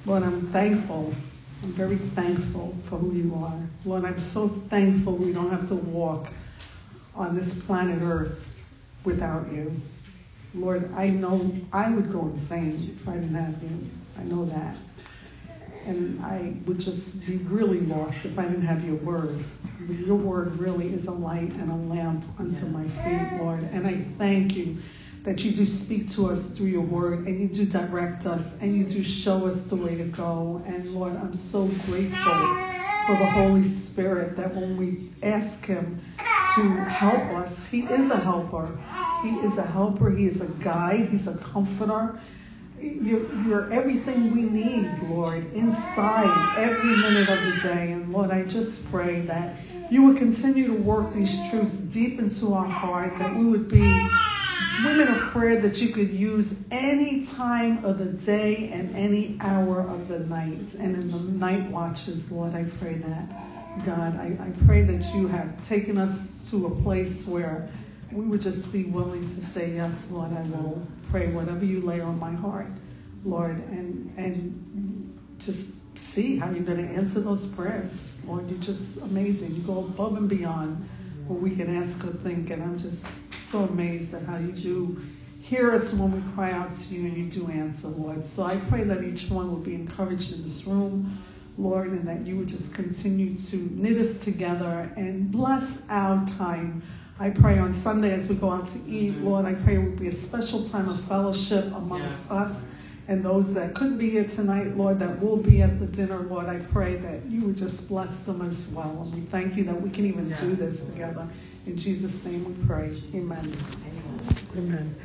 Lord, 0.07 0.23
I'm 0.23 0.47
thankful. 0.53 1.13
I'm 1.65 1.73
very 1.73 1.97
thankful 1.97 2.77
for 2.85 2.97
who 2.99 3.13
you 3.13 3.35
are. 3.35 3.61
Lord, 3.85 4.05
I'm 4.05 4.21
so 4.21 4.47
thankful 4.47 5.17
we 5.17 5.33
don't 5.33 5.51
have 5.51 5.67
to 5.69 5.75
walk 5.75 6.33
on 7.17 7.35
this 7.35 7.61
planet 7.65 8.03
Earth 8.03 8.65
without 9.05 9.51
you. 9.53 9.75
Lord, 10.55 10.93
I 10.95 11.11
know 11.11 11.51
I 11.73 11.91
would 11.91 12.13
go 12.13 12.27
insane 12.27 12.97
if 13.01 13.09
I 13.09 13.15
didn't 13.15 13.35
have 13.35 13.61
you. 13.65 13.91
I 14.17 14.23
know 14.23 14.45
that. 14.45 14.77
And 15.87 16.25
I 16.25 16.55
would 16.67 16.79
just 16.79 17.27
be 17.27 17.37
really 17.37 17.81
lost 17.81 18.25
if 18.25 18.39
I 18.39 18.43
didn't 18.43 18.63
have 18.63 18.85
your 18.85 18.97
word. 18.97 19.43
Your 19.89 20.17
word 20.17 20.57
really 20.57 20.93
is 20.93 21.07
a 21.07 21.13
light 21.13 21.53
and 21.53 21.71
a 21.71 21.75
lamp 21.75 22.25
unto 22.39 22.67
my 22.67 22.85
feet, 22.85 23.39
Lord. 23.41 23.63
And 23.73 23.87
I 23.87 23.95
thank 23.95 24.55
you 24.55 24.77
that 25.23 25.45
you 25.45 25.53
do 25.53 25.65
speak 25.65 26.09
to 26.11 26.27
us 26.27 26.51
through 26.57 26.69
your 26.69 26.83
word 26.83 27.27
and 27.27 27.41
you 27.41 27.49
do 27.49 27.71
direct 27.71 28.27
us 28.27 28.61
and 28.61 28.75
you 28.75 28.85
do 28.85 29.03
show 29.03 29.47
us 29.47 29.67
the 29.67 29.77
way 29.77 29.97
to 29.97 30.05
go. 30.05 30.63
And 30.67 30.95
Lord, 30.95 31.15
I'm 31.17 31.35
so 31.35 31.67
grateful 31.67 32.33
for 33.07 33.17
the 33.17 33.27
Holy 33.27 33.63
Spirit 33.63 34.37
that 34.37 34.55
when 34.55 34.77
we 34.77 35.11
ask 35.23 35.65
him 35.67 36.01
to 36.55 36.85
help 36.85 37.23
us, 37.33 37.67
he 37.67 37.81
is 37.81 38.11
a 38.11 38.17
helper. 38.17 38.79
He 39.23 39.41
is 39.41 39.59
a 39.59 39.67
helper. 39.67 40.11
He 40.11 40.27
is 40.27 40.41
a 40.41 40.47
guide. 40.63 41.09
He's 41.09 41.27
a 41.27 41.37
comforter. 41.39 42.19
You're, 42.81 43.33
you're, 43.45 43.73
everything 43.73 44.33
we 44.33 44.43
need, 44.43 44.89
Lord, 45.09 45.53
inside 45.53 46.57
every 46.59 46.97
minute 46.97 47.29
of 47.29 47.41
the 47.43 47.61
day. 47.63 47.93
And 47.93 48.13
Lord, 48.13 48.31
I 48.31 48.45
just 48.45 48.91
pray 48.91 49.21
that 49.23 49.57
you 49.91 50.07
would 50.07 50.17
continue 50.17 50.69
to 50.69 50.75
work 50.75 51.13
these 51.13 51.51
truths 51.51 51.79
deep 51.79 52.19
into 52.19 52.55
our 52.55 52.65
heart, 52.65 53.19
that 53.19 53.37
we 53.37 53.51
would 53.51 53.69
be 53.69 54.09
women 54.85 55.09
of 55.09 55.19
prayer 55.31 55.61
that 55.61 55.81
you 55.83 55.89
could 55.89 56.11
use 56.11 56.59
any 56.71 57.25
time 57.25 57.85
of 57.85 57.99
the 57.99 58.13
day 58.13 58.71
and 58.73 58.95
any 58.95 59.37
hour 59.41 59.81
of 59.81 60.09
the 60.09 60.21
night. 60.21 60.75
And 60.75 60.97
in 60.97 61.11
the 61.11 61.21
night 61.21 61.71
watches, 61.71 62.31
Lord, 62.33 62.55
I 62.55 62.65
pray 62.79 62.95
that. 62.95 63.29
God, 63.85 64.17
I, 64.17 64.37
I 64.41 64.51
pray 64.67 64.83
that 64.83 65.15
you 65.15 65.29
have 65.29 65.63
taken 65.67 65.97
us 65.97 66.51
to 66.51 66.67
a 66.67 66.71
place 66.83 67.27
where 67.27 67.69
we 68.13 68.27
would 68.27 68.41
just 68.41 68.73
be 68.73 68.85
willing 68.85 69.23
to 69.23 69.41
say, 69.41 69.73
Yes, 69.73 70.11
Lord, 70.11 70.33
I 70.33 70.43
will 70.43 70.87
pray 71.11 71.29
whatever 71.29 71.65
you 71.65 71.81
lay 71.81 72.01
on 72.01 72.19
my 72.19 72.33
heart, 72.33 72.67
Lord, 73.25 73.57
and 73.69 74.13
and 74.17 75.19
just 75.39 75.99
see 75.99 76.37
how 76.37 76.51
you're 76.51 76.65
going 76.65 76.87
to 76.87 76.95
answer 76.95 77.21
those 77.21 77.47
prayers. 77.47 78.13
Lord, 78.27 78.47
you're 78.47 78.61
just 78.61 79.01
amazing. 79.03 79.55
You 79.55 79.63
go 79.63 79.79
above 79.79 80.17
and 80.17 80.29
beyond 80.29 80.87
what 81.27 81.41
we 81.41 81.55
can 81.55 81.75
ask 81.77 82.05
or 82.05 82.09
think, 82.09 82.51
and 82.51 82.63
I'm 82.63 82.77
just 82.77 83.33
so 83.35 83.61
amazed 83.61 84.15
at 84.15 84.23
how 84.23 84.39
you 84.39 84.53
do 84.53 85.01
hear 85.43 85.73
us 85.73 85.95
when 85.95 86.13
we 86.13 86.33
cry 86.35 86.53
out 86.53 86.73
to 86.73 86.95
you 86.95 87.09
and 87.09 87.17
you 87.17 87.25
do 87.29 87.51
answer, 87.51 87.89
Lord. 87.89 88.25
So 88.25 88.45
I 88.45 88.57
pray 88.57 88.85
that 88.85 89.03
each 89.03 89.31
one 89.31 89.51
will 89.51 89.63
be 89.63 89.75
encouraged 89.75 90.35
in 90.35 90.43
this 90.43 90.67
room. 90.67 91.19
Lord, 91.59 91.89
and 91.89 92.09
that 92.09 92.27
you 92.27 92.39
would 92.39 92.49
just 92.49 92.75
continue 92.75 93.37
to 93.37 93.57
knit 93.57 93.99
us 93.99 94.25
together 94.25 94.91
and 94.97 95.31
bless 95.31 95.83
our 95.91 96.25
time 96.25 96.83
I 97.21 97.29
pray 97.29 97.59
on 97.59 97.75
Sunday 97.75 98.13
as 98.13 98.29
we 98.29 98.35
go 98.35 98.51
out 98.51 98.67
to 98.69 98.79
eat, 98.89 99.13
mm-hmm. 99.13 99.27
Lord, 99.27 99.45
I 99.45 99.55
pray 99.55 99.75
it 99.75 99.79
would 99.79 100.01
be 100.01 100.09
a 100.09 100.13
special 100.13 100.65
time 100.65 100.89
of 100.89 101.01
fellowship 101.03 101.67
amongst 101.67 102.15
yes. 102.15 102.31
us 102.31 102.67
and 103.09 103.25
those 103.25 103.55
that 103.55 103.75
couldn't 103.75 103.99
be 103.99 104.09
here 104.09 104.25
tonight, 104.25 104.69
Lord, 104.69 105.01
that 105.01 105.21
will 105.21 105.37
be 105.37 105.63
at 105.63 105.81
the 105.81 105.87
dinner, 105.87 106.21
Lord. 106.21 106.47
I 106.47 106.61
pray 106.61 106.95
that 106.95 107.27
you 107.27 107.41
would 107.43 107.57
just 107.57 107.89
bless 107.89 108.21
them 108.21 108.41
as 108.41 108.69
well. 108.69 109.03
And 109.03 109.15
we 109.15 109.21
thank 109.21 109.57
you 109.57 109.65
that 109.65 109.83
we 109.83 109.91
can 109.91 110.07
even 110.07 110.31
yes. 110.31 110.41
do 110.41 110.55
this 110.55 110.87
together. 110.87 111.29
In 111.67 111.77
Jesus' 111.77 112.25
name 112.25 112.45
we 112.45 112.67
pray. 112.67 112.97
Amen. 113.15 113.53
Amen. 113.53 114.37
Amen. 114.57 114.97